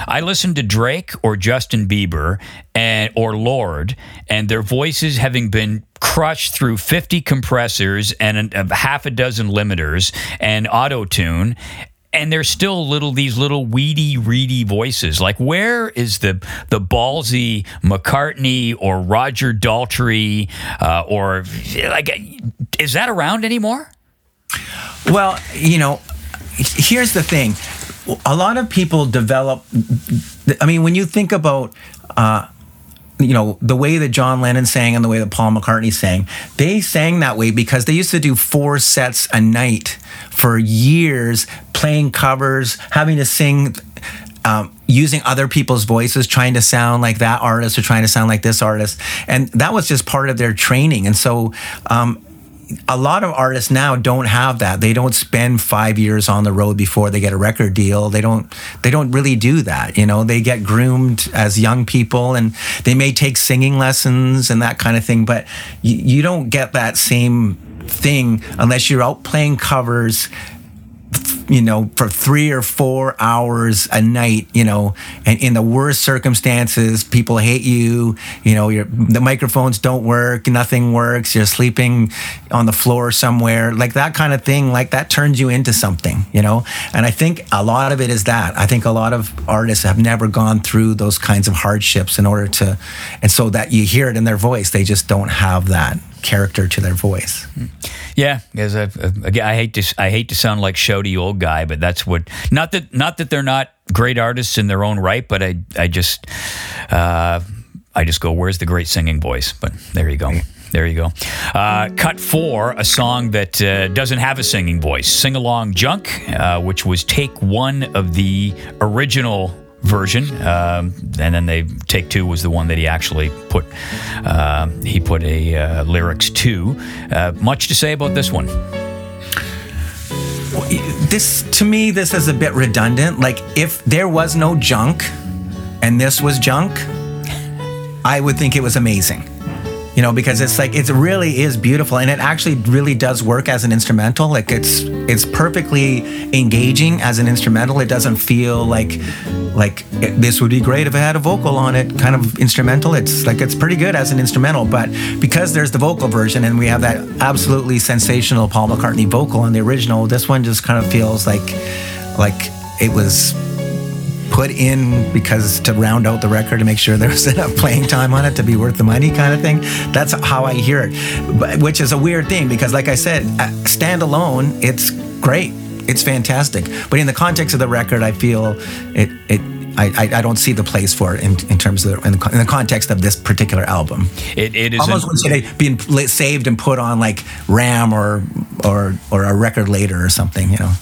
[0.08, 2.40] I listen to Drake or Justin Bieber
[2.76, 3.96] and or Lorde,
[4.28, 9.50] and their voices having been crushed through 50 compressors and a, a half a dozen
[9.50, 11.58] limiters and auto tune
[12.14, 16.34] and there's still little these little weedy reedy voices like where is the
[16.70, 21.44] the ballsy mccartney or roger daltrey uh, or
[21.90, 22.10] like
[22.80, 23.92] is that around anymore
[25.06, 26.02] Well, you know,
[26.56, 27.54] here's the thing.
[28.26, 29.64] A lot of people develop.
[30.60, 31.74] I mean, when you think about.
[32.16, 32.48] Uh,
[33.20, 36.28] you know the way that John Lennon sang and the way that Paul McCartney sang,
[36.56, 40.00] they sang that way because they used to do four sets a night
[40.32, 43.76] for years, playing covers, having to sing,
[44.46, 48.30] um, using other people's voices, trying to sound like that artist or trying to sound
[48.30, 51.06] like this artist, and that was just part of their training.
[51.06, 51.54] And so,
[51.88, 52.26] um,
[52.88, 54.82] a lot of artists now don't have that.
[54.82, 58.10] They don't spend five years on the road before they get a record deal.
[58.10, 58.54] They don't.
[58.84, 59.98] They don't really do that.
[59.98, 62.54] You know, they get groomed as young people, and
[62.84, 65.26] they may take singing lessons and that kind of thing.
[65.26, 65.48] But
[65.82, 67.56] you, you don't get that same
[67.88, 70.30] thing unless you're out playing covers
[71.50, 74.94] you know, for three or four hours a night, you know,
[75.26, 80.48] and in the worst circumstances, people hate you, you know, your the microphones don't work,
[80.48, 82.12] nothing works, you're sleeping
[82.52, 86.26] on the floor somewhere, like that kind of thing, like that turns you into something,
[86.32, 86.64] you know.
[86.94, 88.56] And I think a lot of it is that.
[88.56, 92.28] I think a lot of artists have never gone through those kinds of hardships in
[92.28, 92.78] order to,
[93.24, 96.68] and so that you hear it in their voice, they just don't have that character
[96.68, 97.48] to their voice.
[98.16, 98.90] Yeah, because I,
[99.42, 102.30] I hate to I hate to sound like shouty old guy, but that's what.
[102.52, 105.88] Not that not that they're not great artists in their own right, but I I
[105.88, 106.28] just
[106.90, 107.40] uh,
[107.96, 109.54] I just go, where's the great singing voice?
[109.54, 110.32] But there you go.
[110.72, 111.10] There you go.
[111.56, 115.10] Uh, cut four, a song that uh, doesn't have a singing voice.
[115.10, 119.52] Singalong Junk, uh, which was take one of the original
[119.82, 123.66] version, um, and then they take two was the one that he actually put.
[124.26, 126.76] Uh, he put a uh, lyrics to.
[127.12, 128.48] Uh, much to say about this one.
[131.10, 135.04] this to me this is a bit redundant like if there was no junk
[135.82, 136.72] and this was junk
[138.04, 139.24] i would think it was amazing
[140.00, 143.50] you know because it's like it really is beautiful and it actually really does work
[143.50, 144.30] as an instrumental.
[144.30, 147.82] Like it's it's perfectly engaging as an instrumental.
[147.82, 148.94] It doesn't feel like
[149.54, 152.40] like it, this would be great if it had a vocal on it kind of
[152.40, 152.94] instrumental.
[152.94, 156.58] It's like it's pretty good as an instrumental but because there's the vocal version and
[156.58, 160.84] we have that absolutely sensational paul mccartney vocal on the original this one just kind
[160.84, 161.52] of feels like
[162.18, 162.40] like
[162.80, 163.34] it was
[164.40, 167.84] put in because to round out the record to make sure there was enough playing
[167.84, 169.60] time on it to be worth the money kind of thing
[169.92, 171.38] that's how i hear it.
[171.38, 175.52] But, which is a weird thing because like i said uh, standalone it's great.
[175.90, 176.66] It's fantastic.
[176.90, 178.56] But in the context of the record i feel
[178.96, 182.02] it it I, I, I don't see the place for it in, in terms of
[182.02, 184.10] the, in, the, in the context of this particular album.
[184.36, 188.24] It, it is Almost would say being saved and put on like RAM or
[188.66, 190.74] or or a record later or something, you know.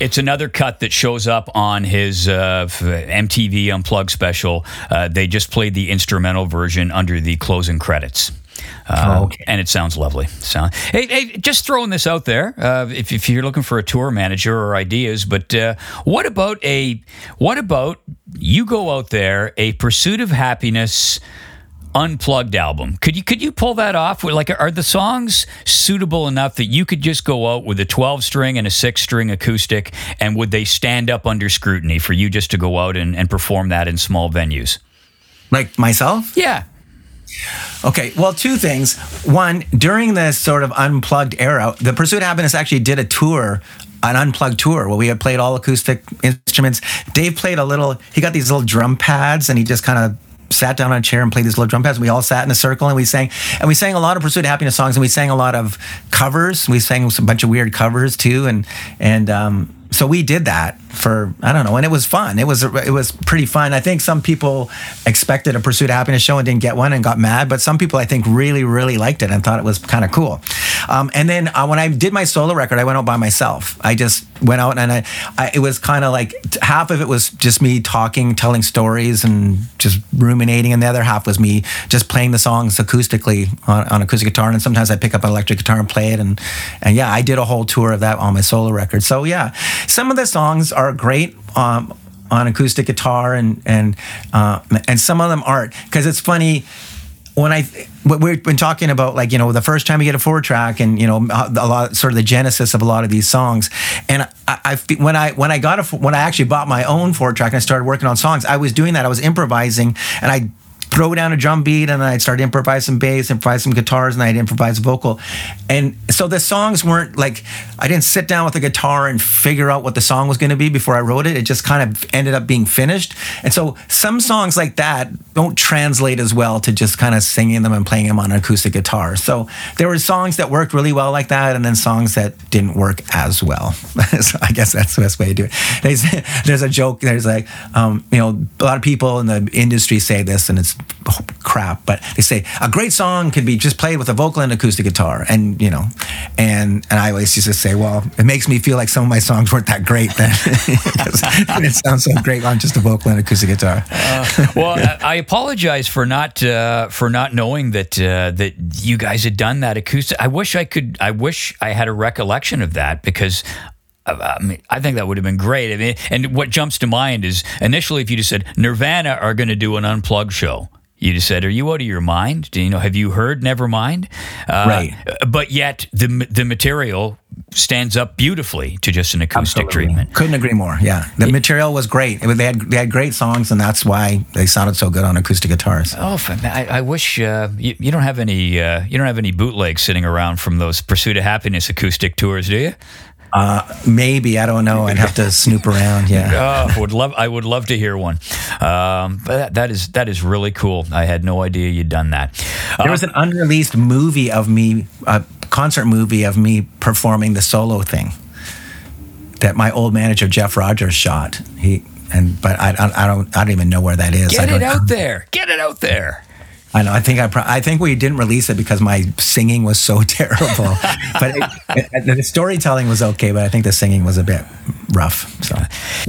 [0.00, 4.64] It's another cut that shows up on his uh, MTV Unplugged special.
[4.90, 8.32] Uh, they just played the instrumental version under the closing credits.
[8.88, 9.44] Uh, Oh, okay.
[9.46, 10.26] And it sounds lovely.
[10.26, 12.54] Sound, hey, hey, just throwing this out there.
[12.56, 15.74] Uh, if, if you're looking for a tour manager or ideas, but uh,
[16.04, 17.00] what about a
[17.38, 18.00] what about
[18.38, 21.20] you go out there a Pursuit of Happiness
[21.94, 22.96] unplugged album?
[23.00, 24.24] Could you could you pull that off?
[24.24, 28.22] Like, are the songs suitable enough that you could just go out with a 12
[28.24, 32.28] string and a six string acoustic, and would they stand up under scrutiny for you
[32.30, 34.78] just to go out and, and perform that in small venues?
[35.50, 36.36] Like myself?
[36.36, 36.64] Yeah.
[37.84, 38.96] Okay, well, two things.
[39.24, 43.62] One, during this sort of unplugged era, the Pursuit of Happiness actually did a tour,
[44.02, 46.80] an unplugged tour, where we had played all acoustic instruments.
[47.12, 50.18] Dave played a little, he got these little drum pads and he just kind of
[50.52, 52.00] sat down on a chair and played these little drum pads.
[52.00, 54.22] We all sat in a circle and we sang, and we sang a lot of
[54.22, 55.78] Pursuit of Happiness songs and we sang a lot of
[56.10, 56.68] covers.
[56.68, 58.46] We sang a bunch of weird covers too.
[58.46, 58.66] And,
[58.98, 62.38] and, um, so we did that for I don't know, and it was fun.
[62.38, 63.72] It was it was pretty fun.
[63.72, 64.70] I think some people
[65.06, 67.78] expected a Pursuit of Happiness show and didn't get one and got mad, but some
[67.78, 70.40] people I think really really liked it and thought it was kind of cool.
[70.88, 73.78] Um, and then uh, when I did my solo record, I went out by myself.
[73.80, 75.04] I just went out and I,
[75.36, 79.24] I it was kind of like half of it was just me talking, telling stories,
[79.24, 83.88] and just ruminating, and the other half was me just playing the songs acoustically on,
[83.88, 84.50] on acoustic guitar.
[84.50, 86.40] And sometimes I pick up an electric guitar and play it, and
[86.82, 89.02] and yeah, I did a whole tour of that on my solo record.
[89.02, 89.52] So yeah,
[89.86, 91.36] some of the songs are great.
[91.56, 91.96] Um,
[92.30, 93.96] on acoustic guitar and and
[94.34, 96.64] uh, and some of them aren't because it's funny
[97.40, 97.64] when I
[98.04, 100.80] we've been talking about like you know the first time you get a four track
[100.80, 103.70] and you know a lot sort of the genesis of a lot of these songs.
[104.08, 107.12] And I, I when I when I got a when I actually bought my own
[107.12, 109.04] four track and I started working on songs I was doing that.
[109.04, 110.50] I was improvising and I
[110.90, 114.36] throw down a drum beat and I'd start improvising bass, improvise some guitars, and I'd
[114.36, 115.20] improvise vocal.
[115.68, 117.44] And so the songs weren't like
[117.78, 120.50] I didn't sit down with a guitar and figure out what the song was going
[120.50, 121.36] to be before I wrote it.
[121.36, 123.14] It just kind of ended up being finished.
[123.42, 127.62] And so some songs like that don't translate as well to just kind of singing
[127.62, 129.16] them and playing them on an acoustic guitar.
[129.16, 132.74] So there were songs that worked really well like that, and then songs that didn't
[132.74, 133.72] work as well.
[134.20, 135.52] so I guess that's the best way to do it.
[135.82, 136.02] There's,
[136.46, 137.00] there's a joke.
[137.00, 137.46] There's like,
[137.76, 140.74] um, you know, a lot of people in the industry say this, and it's
[141.42, 144.52] crap, but they say a great song can be just played with a vocal and
[144.52, 145.84] acoustic guitar, and you know,
[146.36, 149.08] and and I always used to say, well, it makes me feel like some of
[149.08, 150.30] my songs weren't that great then.
[151.64, 153.84] it sounds so great on just a vocal and acoustic guitar.
[154.54, 159.24] well, I I apologize for not uh, for not knowing that uh, that you guys
[159.24, 160.20] had done that acoustic.
[160.20, 160.98] I wish I could.
[161.00, 163.42] I wish I had a recollection of that because.
[164.08, 165.72] Uh, I mean, I think that would have been great.
[165.72, 169.34] I mean, and what jumps to mind is initially, if you just said Nirvana are
[169.34, 170.68] going to do an unplugged show,
[171.00, 172.50] you just said, "Are you out of your mind?
[172.50, 172.80] Do you know?
[172.80, 174.08] Have you heard Nevermind?"
[174.48, 174.94] Uh, Right.
[175.28, 177.18] But yet the the material
[177.52, 180.12] stands up beautifully to just an acoustic treatment.
[180.12, 180.76] Couldn't agree more.
[180.82, 182.20] Yeah, the material was great.
[182.22, 185.04] It was- they had they had great songs, and that's why they sounded so good
[185.04, 185.94] on acoustic guitars.
[185.96, 189.30] Oh, I, I wish uh, you, you don't have any uh, you don't have any
[189.30, 192.74] bootlegs sitting around from those Pursuit of Happiness acoustic tours, do you?
[193.86, 194.86] Maybe I don't know.
[194.86, 196.08] I'd have to snoop around.
[196.10, 196.28] Yeah.
[196.38, 198.18] Oh, would love I would love to hear one.
[198.60, 200.86] Um, but that, that is that is really cool.
[200.92, 202.32] I had no idea you'd done that.
[202.78, 207.82] There was an unreleased movie of me, a concert movie of me performing the solo
[207.82, 208.12] thing
[209.40, 211.40] that my old manager Jeff Rogers shot.
[211.58, 214.30] He and but I, I, I don't I don't even know where that is.
[214.32, 215.26] Get it out there.
[215.30, 216.24] Get it out there.
[216.74, 216.92] I know.
[216.92, 220.02] I think I pro- I think we didn't release it because my singing was so
[220.06, 220.74] terrible.
[221.18, 224.44] but it, it, the storytelling was okay, but I think the singing was a bit
[224.94, 225.42] rough.
[225.44, 225.56] So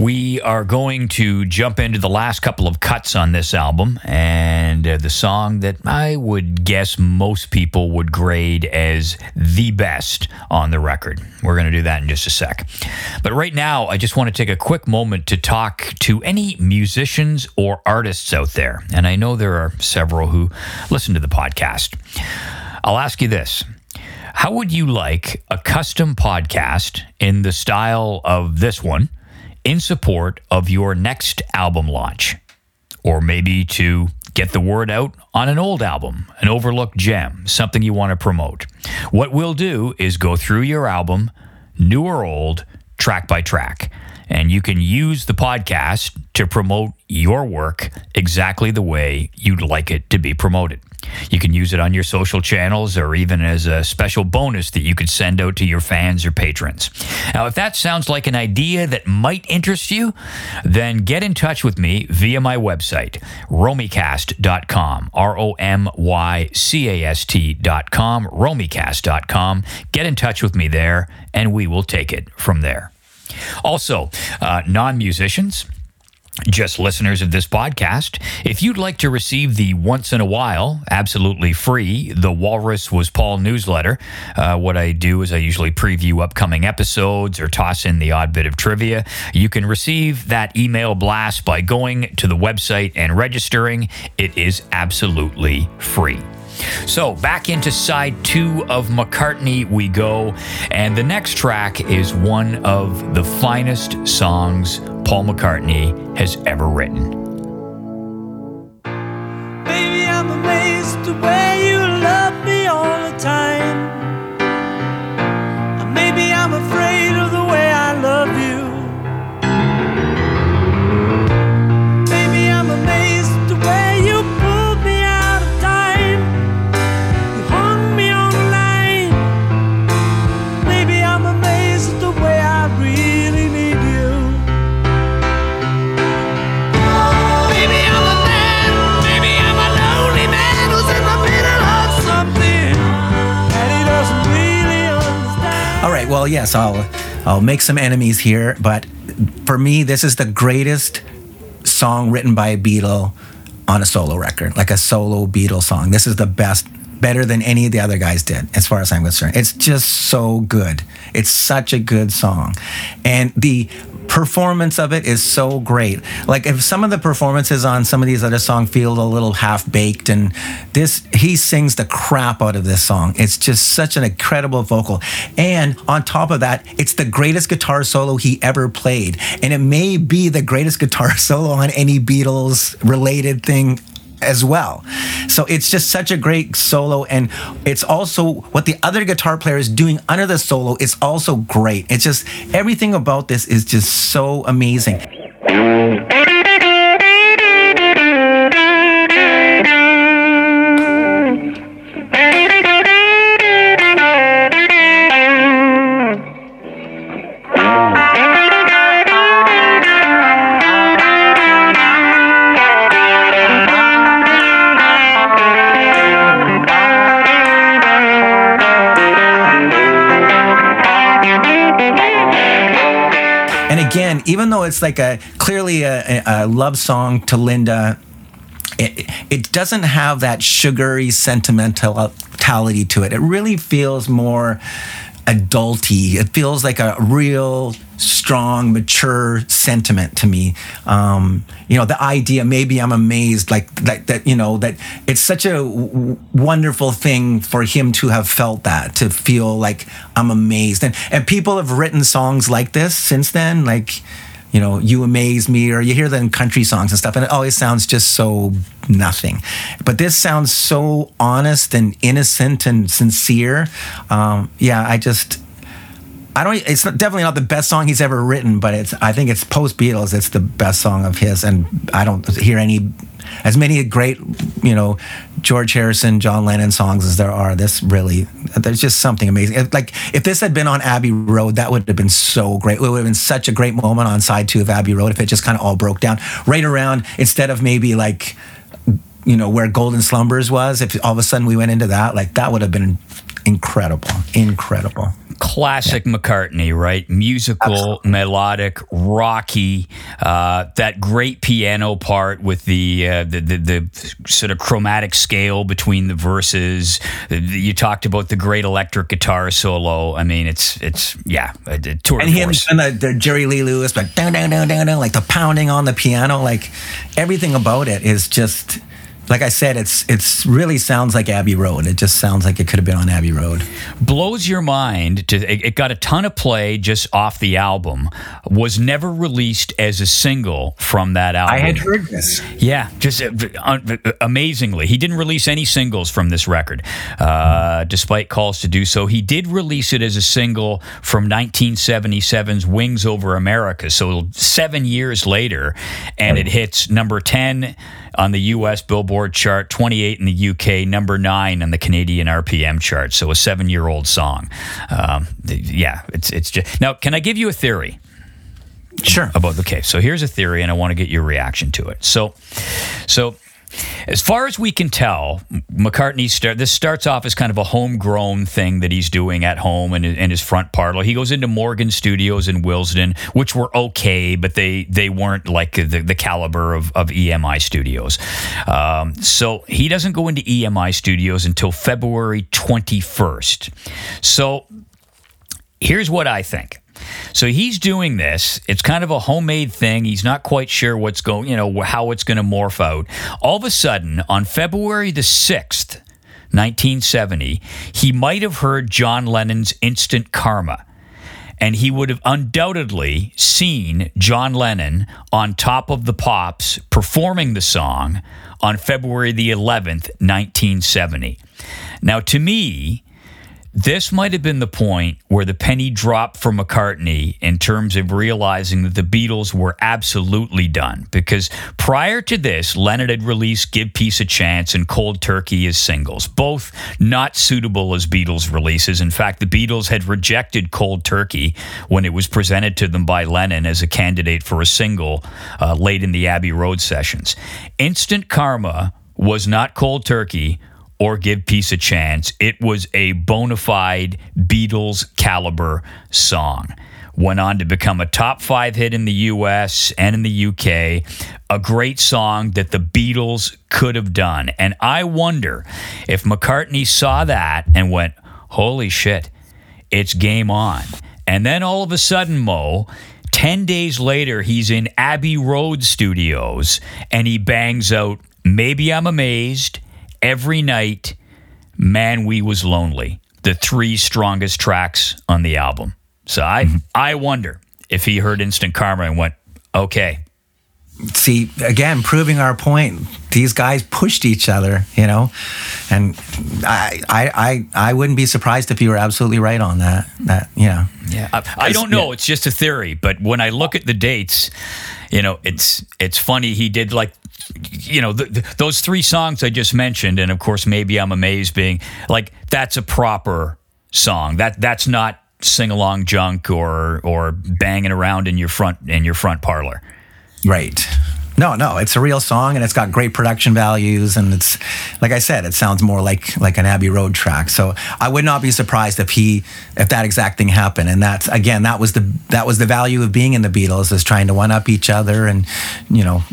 [0.02, 4.86] We are going to jump into the last couple of cuts on this album and
[4.88, 10.72] uh, the song that I would guess most people would grade as the best on
[10.72, 11.22] the record.
[11.44, 12.68] We're going to do that in just a sec.
[13.24, 16.56] But right now, I just want to take a quick moment to talk to any
[16.60, 18.84] musicians or artists out there.
[18.94, 20.49] And I know there are several who
[20.90, 21.96] listen to the podcast.
[22.84, 23.64] I'll ask you this.
[24.34, 29.10] How would you like a custom podcast in the style of this one
[29.64, 32.36] in support of your next album launch?
[33.04, 37.82] Or maybe to get the word out on an old album, an overlooked gem, something
[37.82, 38.66] you want to promote.
[39.12, 41.32] What we'll do is go through your album,
[41.78, 42.66] new or old,
[42.98, 43.92] track by track.
[44.30, 49.92] And you can use the podcast to promote your work exactly the way you'd like
[49.92, 50.80] it to be promoted.
[51.32, 54.82] You can use it on your social channels or even as a special bonus that
[54.82, 56.90] you could send out to your fans or patrons.
[57.34, 60.14] Now, if that sounds like an idea that might interest you,
[60.64, 66.90] then get in touch with me via my website, romycast.com, R O M Y C
[66.90, 69.64] A S T.com, romycast.com.
[69.92, 72.92] Get in touch with me there, and we will take it from there.
[73.64, 74.10] Also,
[74.42, 75.66] uh, non musicians,
[76.48, 80.82] just listeners of this podcast, if you'd like to receive the once in a while,
[80.90, 84.00] absolutely free, The Walrus Was Paul newsletter,
[84.36, 88.32] uh, what I do is I usually preview upcoming episodes or toss in the odd
[88.32, 89.06] bit of trivia.
[89.34, 93.90] You can receive that email blast by going to the website and registering.
[94.18, 96.20] It is absolutely free.
[96.88, 100.34] So, back into side two of McCartney we go.
[100.72, 107.10] And the next track is one of the finest songs Paul McCartney has ever written.
[109.64, 113.99] Baby, I'm amazed the way you love me all the time.
[146.30, 146.88] Yes, I'll
[147.26, 148.86] I'll make some enemies here, but
[149.46, 151.02] for me, this is the greatest
[151.64, 153.14] song written by a Beatle
[153.68, 155.92] on a solo record, like a solo Beatle song.
[155.92, 156.68] This is the best,
[157.02, 159.36] better than any of the other guys did, as far as I'm concerned.
[159.36, 160.84] It's just so good.
[161.14, 162.56] It's such a good song,
[163.04, 163.70] and the
[164.10, 166.02] performance of it is so great.
[166.28, 169.34] Like if some of the performances on some of these other songs feel a little
[169.34, 170.34] half baked, and
[170.74, 173.14] this he sings the crap out of this song.
[173.16, 175.02] It's just such an incredible vocal,
[175.38, 179.60] and on top of that, it's the greatest guitar solo he ever played, and it
[179.60, 183.80] may be the greatest guitar solo on any Beatles related thing
[184.22, 184.84] as well.
[185.28, 187.30] So it's just such a great solo, and
[187.66, 191.86] it's also what the other guitar player is doing under the solo is also great.
[191.90, 195.00] It's just everything about this is just so amazing.
[195.50, 196.39] Mm.
[224.30, 228.00] Even though it's like a clearly a, a, love song to Linda,
[228.78, 233.12] it, it doesn't have that sugary sentimentality to it.
[233.12, 234.62] It really feels more
[235.26, 236.14] adulty.
[236.14, 240.56] It feels like a real strong, mature sentiment to me.
[240.86, 242.46] Um, you know, the idea.
[242.46, 244.08] Maybe I'm amazed, like that.
[244.08, 244.76] That you know that
[245.08, 249.88] it's such a w- wonderful thing for him to have felt that, to feel like
[250.16, 250.84] I'm amazed.
[250.84, 254.02] And and people have written songs like this since then, like
[254.52, 257.32] you know, you amaze me, or you hear them country songs and stuff, and it
[257.32, 258.52] always sounds just so
[258.88, 259.42] nothing.
[259.86, 263.68] But this sounds so honest and innocent and sincere.
[264.10, 265.40] Um, yeah, I just.
[266.36, 266.56] I don't.
[266.56, 268.94] It's definitely not the best song he's ever written, but it's.
[268.96, 270.14] I think it's post Beatles.
[270.14, 272.92] It's the best song of his, and I don't hear any,
[273.44, 274.20] as many great,
[274.62, 274.98] you know,
[275.42, 277.56] George Harrison, John Lennon songs as there are.
[277.56, 278.24] This really,
[278.56, 279.70] there's just something amazing.
[279.74, 282.78] Like if this had been on Abbey Road, that would have been so great.
[282.78, 285.20] It would have been such a great moment on side two of Abbey Road if
[285.20, 288.36] it just kind of all broke down right around instead of maybe like,
[289.26, 290.82] you know, where Golden Slumbers was.
[290.82, 292.98] If all of a sudden we went into that, like that would have been
[293.46, 295.14] incredible, incredible.
[295.40, 297.10] Classic McCartney, right?
[297.10, 299.88] Musical, melodic, rocky.
[300.22, 305.64] Uh, that great piano part with the, uh, the, the the sort of chromatic scale
[305.64, 307.00] between the verses.
[307.30, 310.16] You talked about the great electric guitar solo.
[310.16, 313.64] I mean, it's it's yeah, a, a tour and him and the, the Jerry Lee
[313.64, 316.72] Lewis, like down, down, down, down, down, like the pounding on the piano, like
[317.18, 318.80] everything about it is just,
[319.30, 321.86] like I said, it's it's really sounds like Abbey Road.
[321.88, 323.64] It just sounds like it could have been on Abbey Road.
[324.02, 328.10] blows your mind to it, it got a ton of play just off the album
[328.50, 332.42] was never released as a single from that album I had heard this.
[332.58, 333.30] yeah just uh,
[333.64, 336.84] un- amazingly he didn't release any singles from this record
[337.20, 342.66] uh, despite calls to do so he did release it as a single from 1977's
[342.66, 345.76] wings over america so seven years later
[346.18, 347.76] and it hits number 10
[348.16, 352.80] on the us billboard chart 28 in the uk number 9 on the canadian rpm
[352.80, 353.14] chart.
[353.14, 354.50] So a seven year old song.
[354.90, 358.00] Um, yeah it's, it's just now can i give you a theory?
[359.04, 359.32] Sure.
[359.34, 361.88] about the okay so here's a theory and i want to get your reaction to
[361.88, 362.04] it.
[362.04, 362.34] So
[363.08, 363.36] so
[364.08, 365.42] as far as we can tell,
[365.72, 369.58] McCartney start this starts off as kind of a homegrown thing that he's doing at
[369.58, 371.04] home in, in his front parlor.
[371.04, 375.76] He goes into Morgan Studios in Willesden, which were okay, but they they weren't like
[375.76, 378.18] the, the caliber of, of EMI Studios.
[378.68, 383.70] Um, so he doesn't go into EMI Studios until February twenty first.
[384.22, 384.66] So
[385.80, 386.80] here's what I think.
[387.34, 388.60] So he's doing this.
[388.68, 390.06] It's kind of a homemade thing.
[390.06, 393.08] He's not quite sure what's going, you know, how it's going to morph out.
[393.42, 396.02] All of a sudden, on February the 6th,
[396.52, 397.62] 1970,
[397.94, 400.86] he might have heard John Lennon's Instant Karma.
[401.62, 407.62] And he would have undoubtedly seen John Lennon on top of the Pops performing the
[407.62, 408.22] song
[408.62, 411.38] on February the 11th, 1970.
[412.02, 413.04] Now, to me,
[413.74, 418.12] this might have been the point where the penny dropped for McCartney in terms of
[418.12, 421.08] realizing that the Beatles were absolutely done.
[421.12, 425.78] Because prior to this, Lennon had released Give Peace a Chance and Cold Turkey as
[425.78, 429.02] singles, both not suitable as Beatles releases.
[429.02, 431.56] In fact, the Beatles had rejected Cold Turkey
[431.88, 435.24] when it was presented to them by Lennon as a candidate for a single
[435.60, 437.36] uh, late in the Abbey Road sessions.
[437.78, 440.60] Instant Karma was not Cold Turkey
[441.00, 442.34] or give peace a chance.
[442.40, 445.82] It was a bona fide Beatles caliber
[446.12, 446.68] song.
[447.16, 451.04] Went on to become a top five hit in the US and in the UK.
[451.50, 454.50] A great song that the Beatles could have done.
[454.60, 455.66] And I wonder
[456.08, 458.14] if McCartney saw that and went,
[458.50, 459.30] holy shit,
[459.92, 460.84] it's game on.
[461.26, 462.88] And then all of a sudden, Moe,
[463.32, 466.80] 10 days later, he's in Abbey Road Studios
[467.12, 469.80] and he bangs out, Maybe I'm Amazed
[470.22, 471.16] every night,
[471.78, 475.96] Man We Was Lonely, the three strongest tracks on the album.
[476.26, 476.78] So I mm-hmm.
[476.94, 479.34] I wonder if he heard Instant Karma and went,
[479.74, 480.20] okay.
[481.14, 483.00] See, again, proving our point.
[483.32, 485.32] These guys pushed each other, you know,
[485.90, 486.20] and
[486.64, 490.10] I, I, I, I wouldn't be surprised if you were absolutely right on that.
[490.20, 492.12] That, yeah, Yeah, I, I don't know.
[492.12, 494.52] It's just a theory, but when I look at the dates,
[495.12, 496.54] you know, it's it's funny.
[496.54, 497.14] He did like,
[497.72, 501.12] you know, th th those three songs I just mentioned, and of course, maybe I'm
[501.12, 503.58] amazed being like that's a proper
[503.92, 504.38] song.
[504.38, 509.14] That that's not sing along junk or or banging around in your front in your
[509.14, 509.82] front parlor.
[510.46, 510.88] Right.
[511.40, 514.58] No, no, it's a real song and it's got great production values and it's
[515.02, 517.48] like I said, it sounds more like like an Abbey Road track.
[517.48, 519.44] So I would not be surprised if he
[519.78, 520.90] if that exact thing happened.
[520.90, 523.94] And that's again, that was the that was the value of being in the Beatles
[523.94, 525.48] is trying to one up each other and
[525.90, 526.24] you know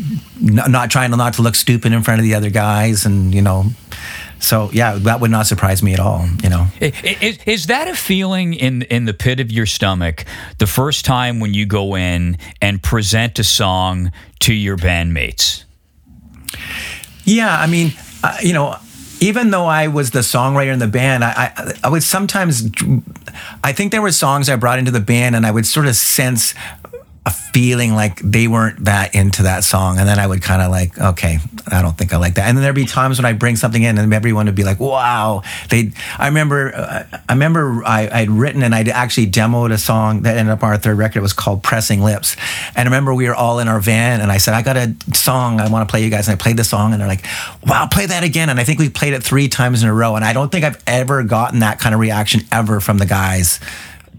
[0.41, 3.41] not trying to not to look stupid in front of the other guys and you
[3.41, 3.63] know
[4.39, 6.27] so yeah, that would not surprise me at all.
[6.43, 10.25] You know, Is, is that a feeling in in the pit of your stomach
[10.57, 15.63] the first time when you go in and present a song to your bandmates?
[17.23, 17.91] Yeah, I mean,
[18.23, 18.77] uh, you know,
[19.19, 22.69] even though I was the songwriter in the band, I, I I would sometimes,
[23.63, 25.95] I think there were songs I brought into the band, and I would sort of
[25.95, 26.53] sense
[27.27, 30.71] a feeling like they weren't that into that song, and then I would kind of
[30.71, 32.47] like, okay, I don't think I like that.
[32.47, 34.79] And then there'd be times when I bring something in, and everyone would be like,
[34.79, 35.43] wow.
[35.69, 40.37] They, I remember, I remember I, I'd written and I'd actually demoed a song that
[40.37, 41.19] ended up on our third record.
[41.19, 42.37] It was called "Pressing Lips,"
[42.75, 44.95] and I remember we were all in our van, and I said, I got a
[45.13, 47.25] song I want to play you guys, and I played the song, and they're like,
[47.65, 48.49] wow, play that again.
[48.49, 50.63] And I think we played it three times in a row, and I don't think
[50.63, 53.59] I've ever gotten that kind of reaction ever from the guys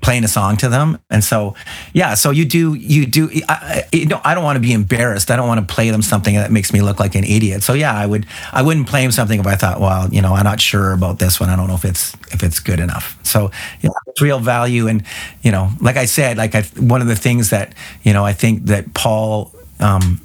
[0.01, 0.99] playing a song to them.
[1.11, 1.55] And so
[1.92, 5.30] yeah so you do you do I, you know, I don't want to be embarrassed.
[5.30, 7.62] I don't want to play them something that makes me look like an idiot.
[7.62, 10.34] So yeah i would i wouldn't play them something if i thought well you know
[10.34, 11.51] i'm not sure about this one.
[11.51, 13.18] I don't know if it's if it's good enough.
[13.22, 14.88] So yeah it's real value.
[14.88, 15.03] And
[15.42, 18.32] you know like i said like I, one of the things that you know i
[18.32, 20.20] think that paul um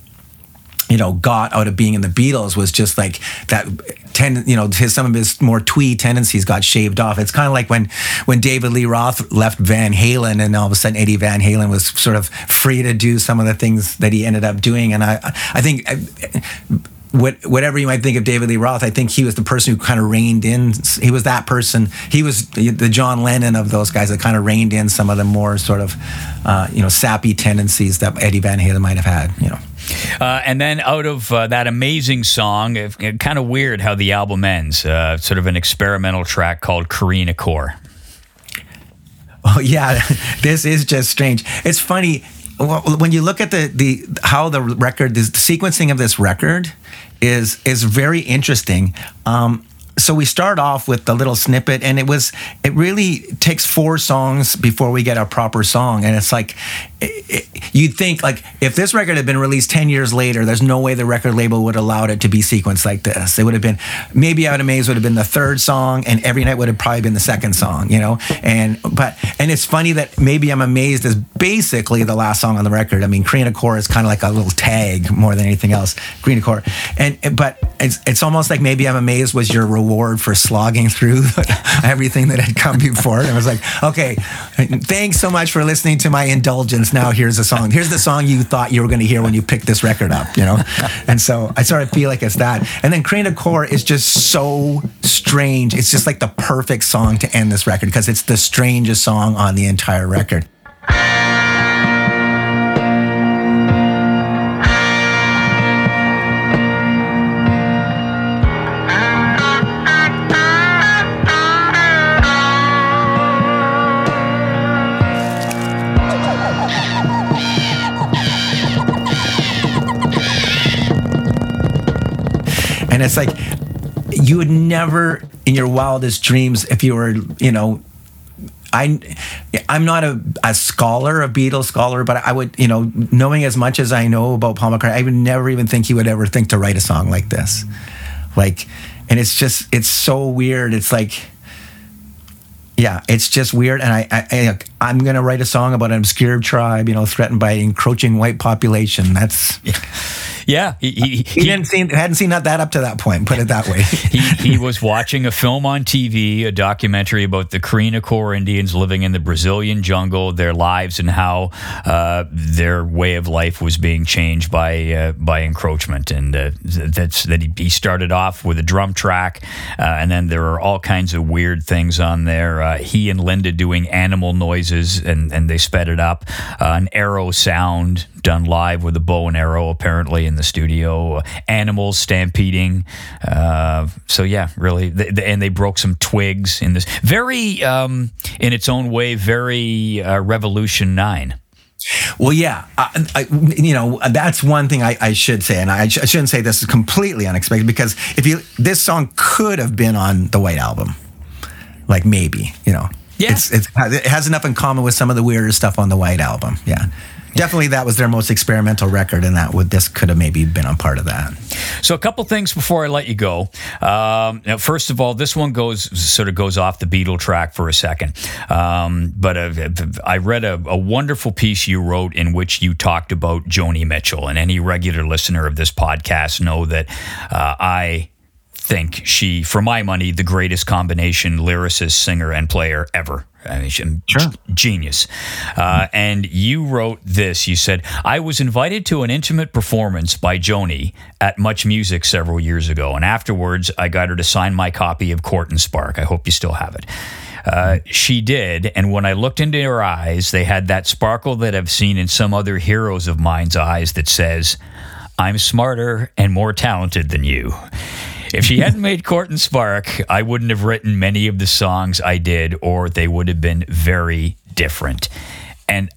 [0.90, 3.66] you know got out of being in the Beatles was just like that
[4.14, 7.18] ten you know his some of his more twee tendencies got shaved off.
[7.20, 7.90] It's kind of like when
[8.26, 11.70] when David Lee Roth left Van Halen and all of a sudden Eddie Van Halen
[11.70, 14.94] was sort of free to do some of the things that he ended up doing.
[14.94, 15.20] And I
[15.54, 15.88] I think
[17.14, 19.76] what, whatever you might think of David Lee Roth, I think he was the person
[19.76, 20.74] who kind of reined in.
[21.00, 21.90] He was that person.
[22.10, 25.18] He was the John Lennon of those guys that kind of reined in some of
[25.18, 25.96] the more sort of,
[26.44, 29.32] uh, you know, sappy tendencies that Eddie Van Halen might have had.
[29.40, 29.60] You know.
[30.20, 32.76] Uh, and then out of uh, that amazing song,
[33.20, 34.84] kind of weird how the album ends.
[34.84, 37.78] Uh, sort of an experimental track called Kreen-Akrore.
[39.46, 40.02] Oh yeah,
[40.42, 41.44] this is just strange.
[41.64, 42.24] It's funny
[42.60, 46.74] well, when you look at the the how the record, the sequencing of this record
[47.22, 48.94] is is very interesting.
[49.26, 49.66] Um,
[49.98, 52.32] so we start off with the little snippet and it was
[52.64, 56.56] it really takes four songs before we get a proper song and it's like
[57.74, 60.94] you'd think like if this record had been released 10 years later there's no way
[60.94, 63.40] the record label would have allowed it to be sequenced like this.
[63.40, 63.80] It would have been
[64.14, 66.78] maybe out of maze would have been the third song and every night would have
[66.78, 68.18] probably been the second song you know?
[68.42, 72.64] And but and it's funny that maybe i'm amazed is basically the last song on
[72.64, 73.04] the record.
[73.04, 75.96] I mean Kreen-Akrore is kind of like a little tag more than anything else.
[76.22, 76.64] Kreen-Akrore
[76.98, 81.22] and but it's it's almost like maybe i'm amazed was your reward for slogging through
[81.84, 85.98] everything that had come before and i was like okay thanks so much for listening
[85.98, 87.72] to my indulgence now here's a song.
[87.72, 90.12] Here's the song you thought you were going to hear when you picked this record
[90.12, 90.62] up you know?
[91.08, 92.68] And so i sort of feel like it's that.
[92.84, 95.74] And then Kreen-Akrore is just so strange.
[95.74, 99.36] It's just like the perfect song to end this record because it's the strangest song
[99.36, 100.48] on the entire record
[123.04, 127.82] and it's like you would never in your wildest dreams if you were you know
[128.76, 129.00] I,
[129.70, 133.56] I'm not a, a scholar, a Beatles scholar, but I would, you know, knowing as
[133.56, 136.26] much as I know about Paul McCartney, I would never even think he would ever
[136.26, 137.66] think to write a song like this.
[138.36, 138.68] Like,
[139.12, 140.74] and it's just, it's so weird.
[140.74, 141.22] It's like,
[142.76, 143.80] yeah, it's just weird.
[143.82, 147.06] And I, I, I I'm gonna write a song about an obscure tribe, you know,
[147.06, 149.14] threatened by encroaching white population.
[149.14, 149.80] That's Yeah,
[150.80, 153.28] he, he, he didn't see, hadn't seen that, that up to that point.
[153.28, 153.82] Put it that way.
[154.10, 154.20] he,
[154.52, 159.12] he was watching a film on TV, a documentary about the Kreen-Akrore Indians living in
[159.12, 161.52] the Brazilian jungle, their lives, and how
[161.86, 166.12] uh, their way of life was being changed by uh, by encroachment.
[166.12, 169.42] And uh, that's that he, he started off with a drum track,
[169.80, 172.62] uh, and then there are all kinds of weird things on there.
[172.62, 176.26] Uh, he and Linda doing animal noises, and and they sped it up.
[176.60, 181.22] Uh, an arrow sound done live with a bow and arrow, apparently in the studio.
[181.48, 182.86] Animals stampeding.
[183.28, 188.12] Uh, so yeah, really, th- th- and they broke some twigs in this very, um,
[188.40, 191.40] in its own way, very uh, Revolution Nine.
[192.18, 195.90] Well, yeah, I, I, you know that's one thing I, I should say, and I,
[195.90, 199.76] sh- I shouldn't say this is completely unexpected because if you this song could have
[199.76, 200.96] been on the White Album,
[201.90, 203.34] like maybe you know, Yeah.
[203.34, 205.98] it's, it's it has enough in common with some of the weirder stuff on the
[205.98, 206.56] White Album.
[206.66, 206.86] Yeah,
[207.34, 210.66] definitely that was their most experimental record, and that would this could have maybe been
[210.66, 211.34] a part of that.
[211.82, 213.50] So a couple things before I let you go.
[213.82, 217.54] Um, now, first of all, this one goes sort of goes off the Beatle track
[217.54, 218.14] for a second.
[218.50, 219.70] Um, but uh,
[220.04, 224.28] I read a, a wonderful piece you wrote in which you talked about Joni Mitchell,
[224.28, 226.90] and any regular listener of this podcast know that
[227.32, 228.10] uh, I
[228.64, 233.26] think she, for my money, the greatest combination lyricist, singer, and player ever.
[233.46, 234.32] I mean, she, Sure.
[234.54, 235.06] genius.
[235.58, 237.46] Uh, and you wrote this.
[237.46, 242.70] You said, I was invited to an intimate performance by Joni at MuchMusic several years
[242.70, 242.96] ago.
[242.96, 246.00] And afterwards, I got her to sign my copy of Court and Spark.
[246.00, 246.86] I hope you still have it.
[247.46, 248.72] Uh, she did.
[248.78, 252.08] And when I looked into her eyes, they had that sparkle that I've seen in
[252.08, 254.56] some other heroes of mine's eyes that says,
[255.20, 257.54] I'm smarter and more talented than you.
[258.34, 262.02] If she hadn't made Court and Spark, I wouldn't have written many of the songs
[262.02, 265.08] I did, or they would have been very different.
[265.70, 265.90] And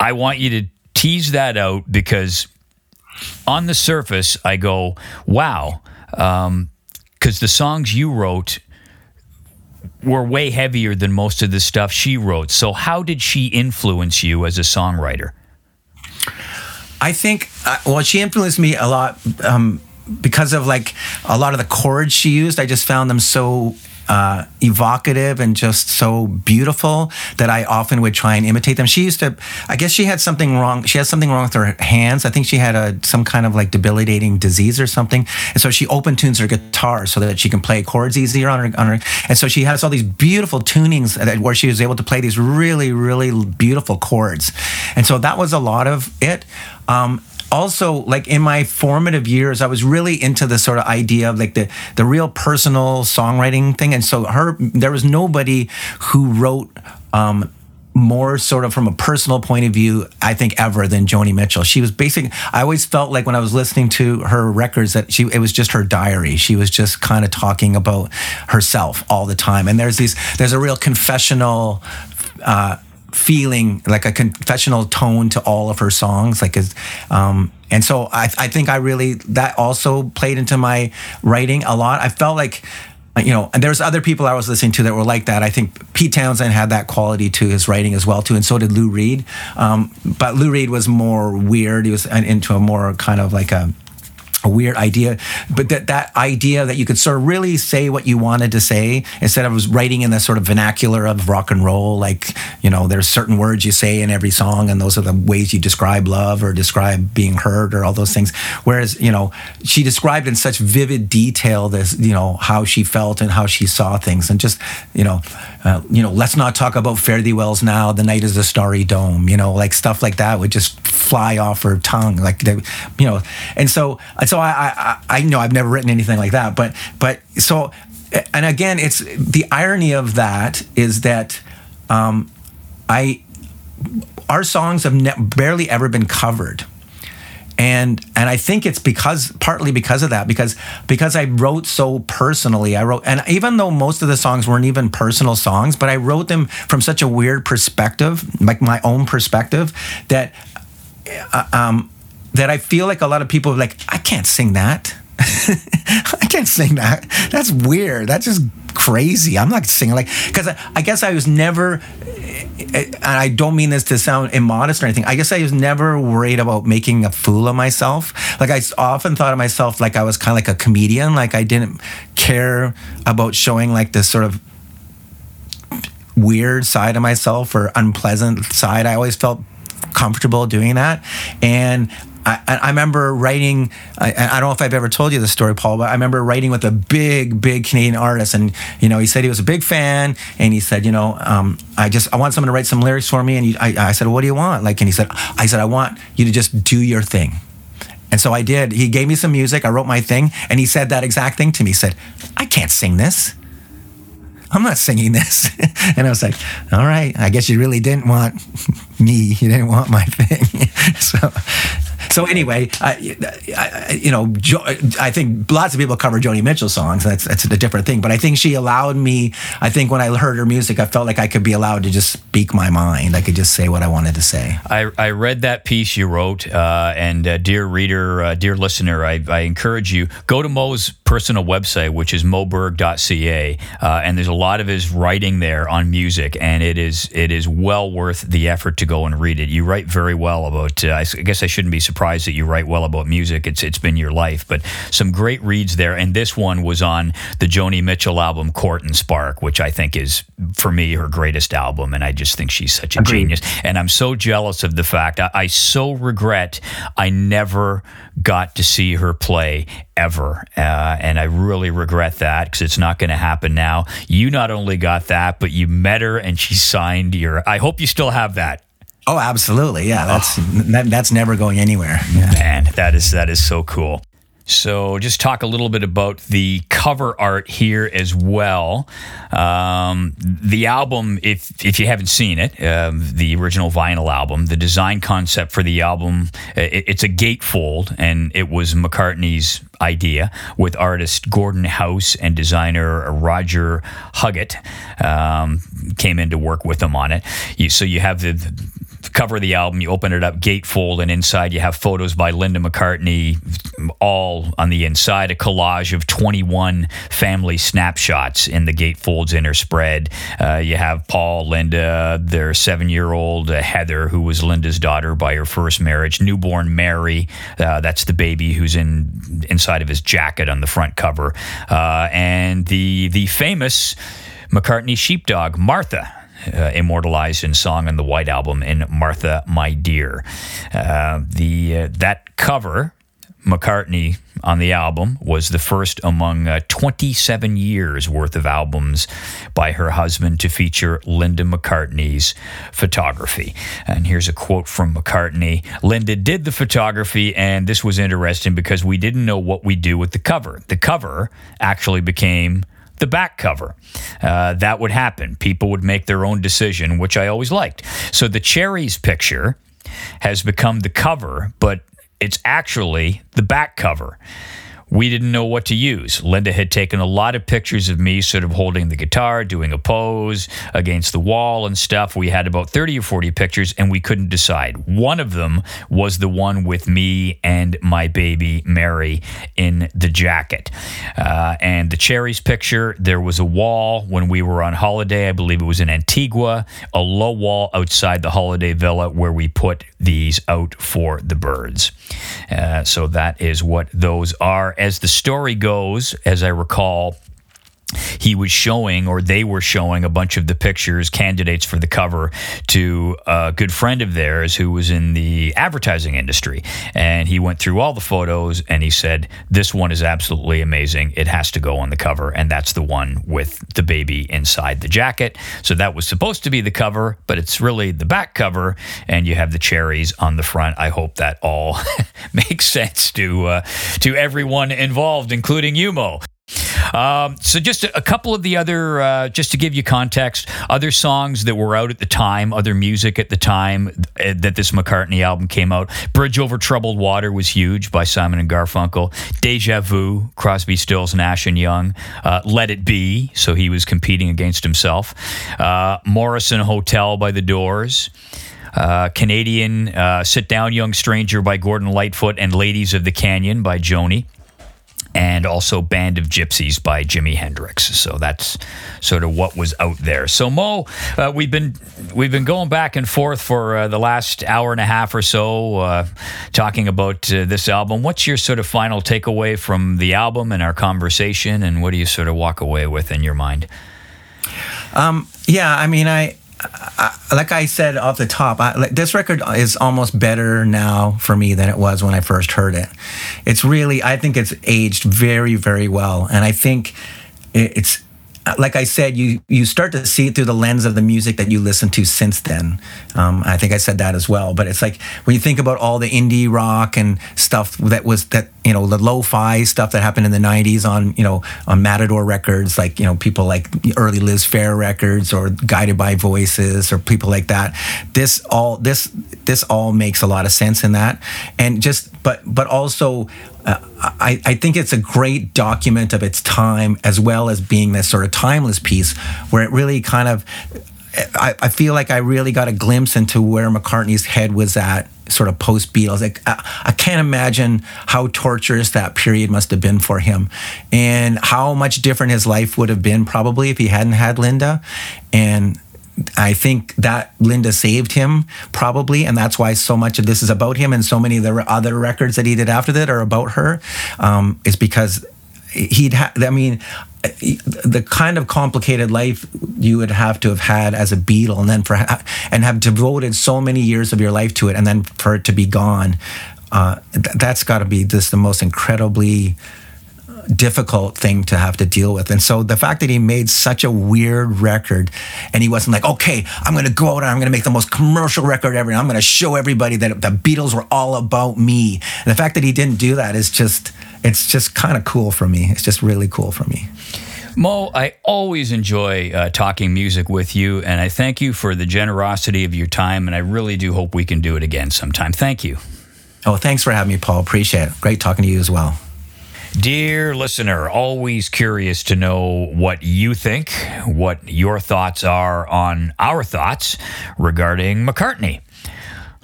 [0.00, 2.48] I want you to tease that out because
[3.46, 8.58] on the surface, I go, wow, because the songs you wrote
[10.02, 12.50] were way heavier than most of the stuff she wrote.
[12.50, 15.32] So, how did she influence you as a songwriter?
[17.00, 19.80] I think, uh, well, she influenced me a lot um,
[20.20, 20.94] because of like
[21.24, 22.58] a lot of the chords she used.
[22.58, 23.74] I just found them so
[24.08, 28.86] uh, evocative and just so beautiful that I often would try and imitate them.
[28.86, 29.36] She used to,
[29.68, 30.84] I guess she had something wrong.
[30.84, 32.24] She had something wrong with her hands.
[32.24, 35.26] I think she had a some kind of like debilitating disease or something.
[35.54, 38.58] And so she open tunes her guitar so that she can play chords easier on
[38.58, 38.78] her.
[38.78, 38.98] On her.
[39.28, 42.20] And so she has all these beautiful tunings that, where she was able to play
[42.20, 44.52] these really, really beautiful chords.
[44.96, 46.44] And so that was a lot of it.
[46.88, 47.22] Um,
[47.52, 51.38] also like in my formative years i was really into the sort of idea of
[51.38, 55.68] like the the real personal songwriting thing and so her there was nobody
[56.00, 56.70] who wrote
[57.12, 57.52] um
[57.94, 61.62] more sort of from a personal point of view, I think ever than Joni Mitchell.
[61.62, 62.30] She was basically.
[62.52, 65.52] I always felt like when I was listening to her records that she it was
[65.52, 66.36] just her diary.
[66.36, 68.12] She was just kind of talking about
[68.48, 69.68] herself all the time.
[69.68, 71.82] And there's these there's a real confessional.
[72.42, 72.76] Uh,
[73.12, 76.74] feeling like a confessional tone to all of her songs like is
[77.10, 80.92] um and so I, I think i really that also played into my
[81.22, 82.62] writing a lot i felt like
[83.18, 85.42] you know, and there's other people I was listening to that were like that.
[85.42, 88.56] I think Pete Townshend had that quality to his writing as well too, and so
[88.56, 89.24] did Lou Reed.
[89.54, 91.84] Um, but Lou Reed was more weird.
[91.84, 93.72] He was into a more kind of like a
[94.44, 95.18] a weird idea,
[95.54, 98.60] but that that idea that you could sort of really say what you wanted to
[98.60, 101.98] say instead of writing in the sort of vernacular of rock and roll.
[101.98, 102.28] Like
[102.62, 105.52] you know, there's certain words you say in every song, and those are the ways
[105.52, 108.34] you describe love or describe being hurt or all those things.
[108.64, 109.32] Whereas you know,
[109.64, 113.66] she described in such vivid detail this you know how she felt and how she
[113.66, 114.60] saw things, and just
[114.94, 115.20] you know,
[115.64, 117.92] uh, you know, let's not talk about fare thee wells now.
[117.92, 119.28] The night is a starry dome.
[119.28, 122.54] You know, like stuff like that would just fly off her tongue, like they,
[122.98, 123.20] you know,
[123.56, 123.98] and so
[124.32, 127.70] so I, I I know I've never written anything like that, but but so
[128.32, 131.42] and again, it's the irony of that is that
[131.90, 132.30] um,
[132.88, 133.22] I
[134.30, 136.64] our songs have ne- barely ever been covered.
[137.58, 140.56] And and I think it's because partly because of that because
[140.86, 144.64] because I wrote so personally I wrote and even though most of the songs weren't
[144.64, 149.04] even personal songs but I wrote them from such a weird perspective like my own
[149.04, 149.74] perspective
[150.08, 150.32] that
[151.32, 151.90] uh, um,
[152.34, 156.26] that I feel like a lot of people are like I can't sing that I
[156.28, 158.42] can't sing that that's weird that's just
[158.74, 161.80] crazy I'm not singing like because I, I guess I was never
[162.74, 165.04] and I don't mean this to sound immodest or anything.
[165.04, 168.40] I guess I was never worried about making a fool of myself.
[168.40, 171.14] Like I often thought of myself like I was kind of like a comedian.
[171.14, 171.80] Like I didn't
[172.14, 172.74] care
[173.06, 174.40] about showing like this sort of
[176.16, 178.86] weird side of myself or unpleasant side.
[178.86, 179.42] I always felt
[179.94, 181.04] comfortable doing that.
[181.40, 181.90] And
[182.24, 183.70] I, I remember writing.
[183.98, 186.22] I, I don't know if I've ever told you this story, Paul, but I remember
[186.22, 189.44] writing with a big, big Canadian artist, and you know, he said he was a
[189.44, 192.66] big fan, and he said, you know, um, I just I want someone to write
[192.66, 194.64] some lyrics for me, and I, I said, what do you want?
[194.64, 197.32] Like, and he said, I said, I want you to just do your thing.
[198.12, 198.72] And so I did.
[198.72, 199.64] He gave me some music.
[199.64, 201.70] I wrote my thing, and he said that exact thing to me.
[201.70, 201.96] He said,
[202.36, 203.34] I can't sing this.
[204.52, 205.50] I'm not singing this.
[205.96, 206.34] and I was like,
[206.72, 208.34] all right, I guess you really didn't want
[209.00, 209.34] me.
[209.40, 210.68] You didn't want my thing.
[211.00, 211.18] so,
[212.12, 213.16] so anyway, I,
[213.56, 214.62] I, you know, jo-
[215.00, 217.04] I think lots of people cover Joni Mitchell songs.
[217.04, 218.02] That's that's a different thing.
[218.02, 219.32] But I think she allowed me.
[219.62, 221.90] I think when I heard her music, I felt like I could be allowed to
[221.90, 223.16] just speak my mind.
[223.16, 224.58] I could just say what I wanted to say.
[224.68, 229.04] I, I read that piece you wrote, uh, and uh, dear reader, uh, dear listener,
[229.04, 234.28] I, I encourage you go to Moe's personal website, which is moeberg.ca, uh, and there's
[234.28, 238.20] a lot of his writing there on music, and it is it is well worth
[238.22, 239.48] the effort to go and read it.
[239.48, 240.84] You write very well about.
[240.84, 243.46] Uh, I guess I shouldn't be surprised that you write well about music.
[243.46, 247.12] It's it's been your life, but some great reads there, and this one was on
[247.38, 250.24] the Joni Mitchell album Court and Spark, which I think is
[250.54, 253.20] for me her greatest album, and I just think she's such a Agreed.
[253.20, 253.40] genius.
[253.62, 256.60] And I'm so jealous of the fact I, I so regret
[256.96, 257.82] I never
[258.20, 262.98] got to see her play ever, uh, and I really regret that because it's not
[262.98, 263.84] going to happen now.
[264.08, 267.48] You not only got that, but you met her and she signed your.
[267.48, 268.64] I hope you still have that.
[269.06, 269.88] Oh, absolutely.
[269.88, 270.36] Yeah, that's
[270.70, 271.98] that, that's never going anywhere.
[272.12, 272.32] Yeah.
[272.32, 274.02] Man, that is that is so cool.
[274.44, 278.88] So, just talk a little bit about the cover art here as well.
[279.30, 284.56] Um, the album, if if you haven't seen it, um, the original vinyl album, the
[284.56, 290.76] design concept for the album, it, it's a gatefold, and it was McCartney's idea with
[290.76, 293.82] artist Gordon House and designer Roger
[294.14, 294.56] Huggett
[295.04, 295.60] um,
[295.98, 297.22] came in to work with him on it.
[297.56, 298.32] You, so you have the
[299.12, 302.30] cover of the album, you open it up, gatefold, and inside you have photos by
[302.30, 303.38] Linda McCartney,
[304.00, 310.10] all on the inside, a collage of 21 family snapshots in the gatefolds inner spread.
[310.40, 315.14] Uh, you have Paul, Linda, their seven year old uh, Heather, who was Linda's daughter
[315.14, 320.00] by her first marriage, newborn Mary, uh, that's the baby who's in inside of his
[320.00, 321.34] jacket on the front cover,
[321.70, 323.94] uh, and the the famous
[324.50, 326.21] McCartney sheepdog, Martha
[326.52, 330.24] uh, immortalized in song on the White Album in Martha, My Dear.
[330.72, 332.94] Uh, the uh, that cover.
[333.44, 339.08] McCartney on the album was the first among uh, 27 years worth of albums
[339.54, 342.34] by her husband to feature Linda McCartney's
[342.72, 343.54] photography.
[343.86, 348.84] And here's a quote from McCartney Linda did the photography, and this was interesting because
[348.84, 350.62] we didn't know what we'd do with the cover.
[350.68, 351.30] The cover
[351.60, 352.64] actually became
[352.98, 353.74] the back cover.
[354.20, 355.36] Uh, that would happen.
[355.36, 357.82] People would make their own decision, which I always liked.
[358.12, 359.58] So the cherries picture
[360.20, 361.80] has become the cover, but
[362.20, 364.18] it's actually the back cover.
[364.92, 366.22] We didn't know what to use.
[366.22, 369.72] Linda had taken a lot of pictures of me sort of holding the guitar, doing
[369.72, 372.14] a pose against the wall and stuff.
[372.14, 374.86] We had about 30 or 40 pictures and we couldn't decide.
[374.86, 379.22] One of them was the one with me and my baby Mary
[379.56, 380.70] in the jacket.
[381.16, 385.30] Uh, and the cherries picture, there was a wall when we were on holiday.
[385.30, 389.48] I believe it was in Antigua, a low wall outside the holiday villa where we
[389.48, 391.92] put these out for the birds.
[392.50, 394.74] Uh, so that is what those are.
[394.76, 397.16] As the story goes, as I recall,
[398.20, 401.86] he was showing or they were showing a bunch of the pictures candidates for the
[401.86, 402.30] cover
[402.68, 406.62] to a good friend of theirs who was in the advertising industry.
[406.94, 411.12] And he went through all the photos and he said this one is absolutely amazing.
[411.16, 412.30] It has to go on the cover.
[412.30, 415.36] And that's the one with the baby inside the jacket.
[415.62, 418.76] So that was supposed to be the cover but it's really the back cover
[419.08, 420.78] and you have the cherries on the front.
[420.78, 421.78] I hope that all
[422.32, 423.60] makes sense to uh,
[424.00, 426.20] to everyone involved including you Moe
[426.92, 430.48] um, so just a, a couple of the other, uh, just to give you context,
[430.68, 433.88] other songs that were out at the time, other music at the time
[434.20, 435.90] uh, that this McCartney album came out.
[436.12, 439.12] Bridge Over Troubled Water was huge by Simon and Garfunkel.
[439.40, 441.94] Deja Vu, Crosby, Stills, Nash and Young.
[442.24, 445.14] Uh, Let It Be, so he was competing against himself.
[445.60, 448.10] Uh, Morrison Hotel by The Doors.
[448.74, 453.62] Uh, Canadian uh, Sit Down Young Stranger by Gordon Lightfoot and Ladies of the Canyon
[453.62, 454.24] by Joni
[455.14, 457.98] and also Band of Gypsys by Jimi Hendrix.
[457.98, 458.56] So that's
[459.00, 460.26] sort of what was out there.
[460.26, 460.86] So Moe,
[461.16, 461.74] uh, we've been
[462.14, 465.22] we've been going back and forth for uh, the last hour and a half or
[465.22, 466.06] so, uh,
[466.52, 468.02] talking about uh, this album.
[468.02, 471.96] What's your sort of final takeaway from the album and our conversation, and what do
[471.96, 473.66] you sort of walk away with in your mind?
[474.94, 479.14] Um, yeah, I mean, I, I, like I said off the top, I, like, this
[479.14, 482.88] record is almost better now for me than it was when I first heard it.
[483.46, 486.94] It's really, I think it's aged very, very well, and I think
[487.54, 488.01] it, it's
[488.58, 491.36] like I said, you you start to see it through the lens of the music
[491.36, 492.80] that you listen to since then.
[493.14, 494.52] Um, I think I said that as well.
[494.52, 498.26] But it's like when you think about all the indie rock and stuff that was
[498.26, 501.82] that you know the lo-fi stuff that happened in the '90s on you know on
[501.82, 506.92] Matador Records, like you know people like early Liz Phair records or Guided by Voices
[506.92, 507.76] or people like that.
[508.12, 509.10] This all this
[509.44, 511.22] this all makes a lot of sense in that,
[511.58, 513.28] and just but but also
[513.64, 518.08] I, I think it's a great document of its time as well as being this
[518.08, 519.16] sort of timeless piece
[519.50, 520.44] where it really kind of
[521.34, 525.10] I, I feel like I really got a glimpse into where McCartney's head was at
[525.28, 526.22] sort of post Beatles.
[526.22, 530.48] Like, I, I can't imagine how torturous that period must have been for him
[530.90, 534.80] and how much different his life would have been probably if he hadn't had Linda.
[535.32, 535.78] And
[536.36, 540.50] I think that Linda saved him probably, and that's why so much of this is
[540.50, 543.20] about him, and so many of the other records that he did after that are
[543.20, 543.80] about her.
[544.18, 545.24] Um, is because
[545.72, 546.14] he'd.
[546.14, 546.80] Ha- I mean,
[547.22, 549.46] the kind of complicated life
[549.78, 551.96] you would have to have had as a Beatle, and then for
[552.50, 555.44] and have devoted so many years of your life to it, and then for it
[555.44, 556.18] to be gone,
[556.72, 559.56] uh, th- that's got to be just the most incredibly
[560.48, 562.30] difficult thing to have to deal with.
[562.30, 565.10] And so the fact that he made such a weird record
[565.52, 567.64] and he wasn't like, okay, I'm going to go out and I'm going to make
[567.64, 568.90] the most commercial record ever.
[568.90, 572.00] And I'm going to show everybody that the Beatles were all about me.
[572.24, 575.30] And the fact that he didn't do that is just, it's just kind of cool
[575.30, 575.68] for me.
[575.70, 576.88] It's just really cool for me.
[577.56, 581.84] Moe, I always enjoy uh, talking music with you, and I thank you for the
[581.84, 585.32] generosity of your time, and I really do hope we can do it again sometime.
[585.32, 585.76] Thank you.
[586.46, 587.40] Oh, thanks for having me, Paul.
[587.40, 588.00] Appreciate it.
[588.00, 588.98] Great talking to you as well.
[589.72, 593.72] Dear listener, always curious to know what you think,
[594.04, 596.98] what your thoughts are on our thoughts
[597.38, 598.60] regarding McCartney.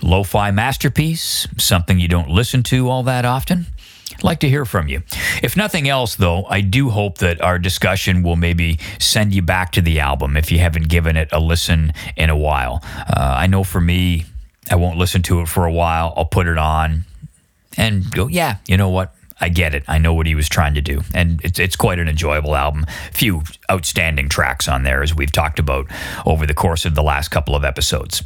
[0.02, 3.66] Lo fi masterpiece, something you don't listen to all that often?
[4.22, 5.02] Like to hear from you.
[5.42, 9.72] If nothing else, though, I do hope that our discussion will maybe send you back
[9.72, 12.82] to the album if you haven't given it a listen in a while.
[12.84, 14.26] Uh, I know for me,
[14.70, 16.12] I won't listen to it for a while.
[16.16, 17.04] I'll put it on
[17.78, 19.14] and go, yeah, you know what?
[19.40, 19.84] I get it.
[19.88, 21.02] I know what he was trying to do.
[21.14, 22.86] And it's, it's quite an enjoyable album.
[23.12, 25.86] Few outstanding tracks on there, as we've talked about
[26.26, 28.22] over the course of the last couple of episodes.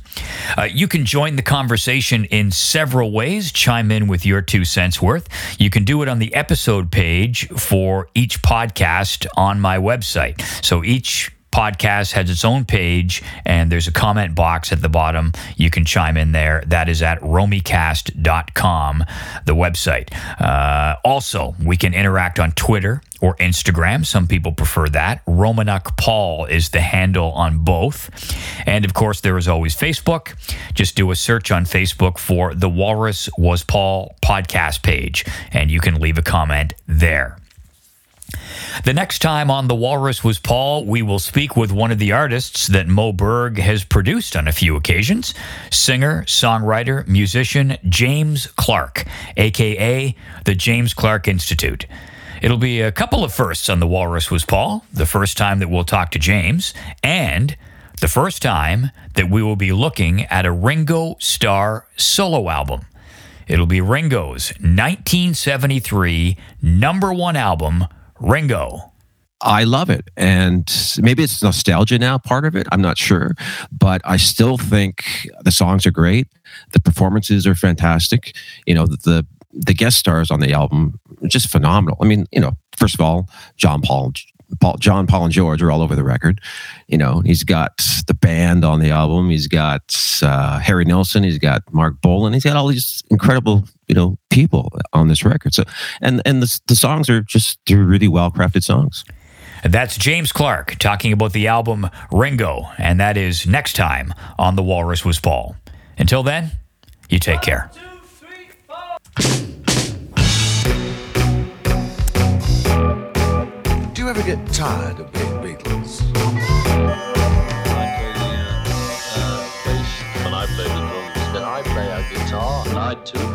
[0.57, 5.03] Uh, you can join the conversation in several ways, chime in with your two cents
[5.03, 5.29] worth.
[5.59, 10.41] You can do it on the episode page for each podcast on my website.
[10.65, 15.33] So each podcast has its own page, and there's a comment box at the bottom.
[15.57, 16.65] You can chime in there.
[16.67, 19.05] That is at romycast.com,
[19.45, 20.09] the website.
[20.41, 24.05] Uh, also, we can interact on Twitter or Instagram.
[24.05, 25.25] Some people prefer that.
[25.27, 28.11] Romanuk Paul is the handle on both.
[28.67, 30.35] And of course, there is always Facebook.
[30.75, 35.81] Just do a search on Facebook for the Walrus Was Paul podcast page, and you
[35.81, 37.39] can leave a comment there.
[38.85, 42.13] The next time on The Walrus Was Paul, we will speak with one of the
[42.13, 45.35] artists that Moe Berg has produced on a few occasions
[45.71, 49.05] singer, songwriter, musician James Clark,
[49.37, 51.87] aka the James Clark Institute.
[52.43, 55.71] It'll be a couple of firsts on The Walrus Was Paul, the first time that
[55.71, 57.57] we'll talk to James, and
[58.01, 62.81] the first time that we will be looking at a Ringo Starr solo album.
[63.47, 67.87] It'll be Ringo's 1973 number one album,
[68.23, 68.93] Ringo.
[69.43, 70.09] I love it.
[70.17, 70.71] And
[71.01, 72.69] maybe it's nostalgia now, part of it.
[72.71, 73.33] I'm not sure.
[73.73, 75.05] But I still think
[75.43, 76.29] the songs are great.
[76.73, 78.37] The performances are fantastic.
[78.67, 81.99] You know, the the guest stars on the album are just phenomenal.
[82.01, 84.13] I mean, you know, first of all, John Paul,
[84.61, 86.41] Paul John Paul and George are all over the record.
[86.89, 89.31] You know, he's got the band on the album.
[89.31, 91.23] He's got uh, Harry Nilsson.
[91.23, 92.33] He's got Marc Bolan.
[92.33, 95.55] He's got all these incredible, you know, people on this record.
[95.55, 95.65] So,
[96.01, 99.05] and and the the songs are just they're really well crafted songs.
[99.65, 104.63] That's James Clark talking about the album Ringo, and that is next time on The
[104.63, 105.55] Walrus Was Paul.
[105.97, 106.51] Until then,
[107.09, 107.71] you take care.
[107.73, 107.81] Two,
[109.23, 109.62] three,
[114.15, 116.03] Never get tired of being Beatles?
[116.15, 116.29] I
[119.17, 123.32] uh, uh, play the drums, I play a guitar, and I too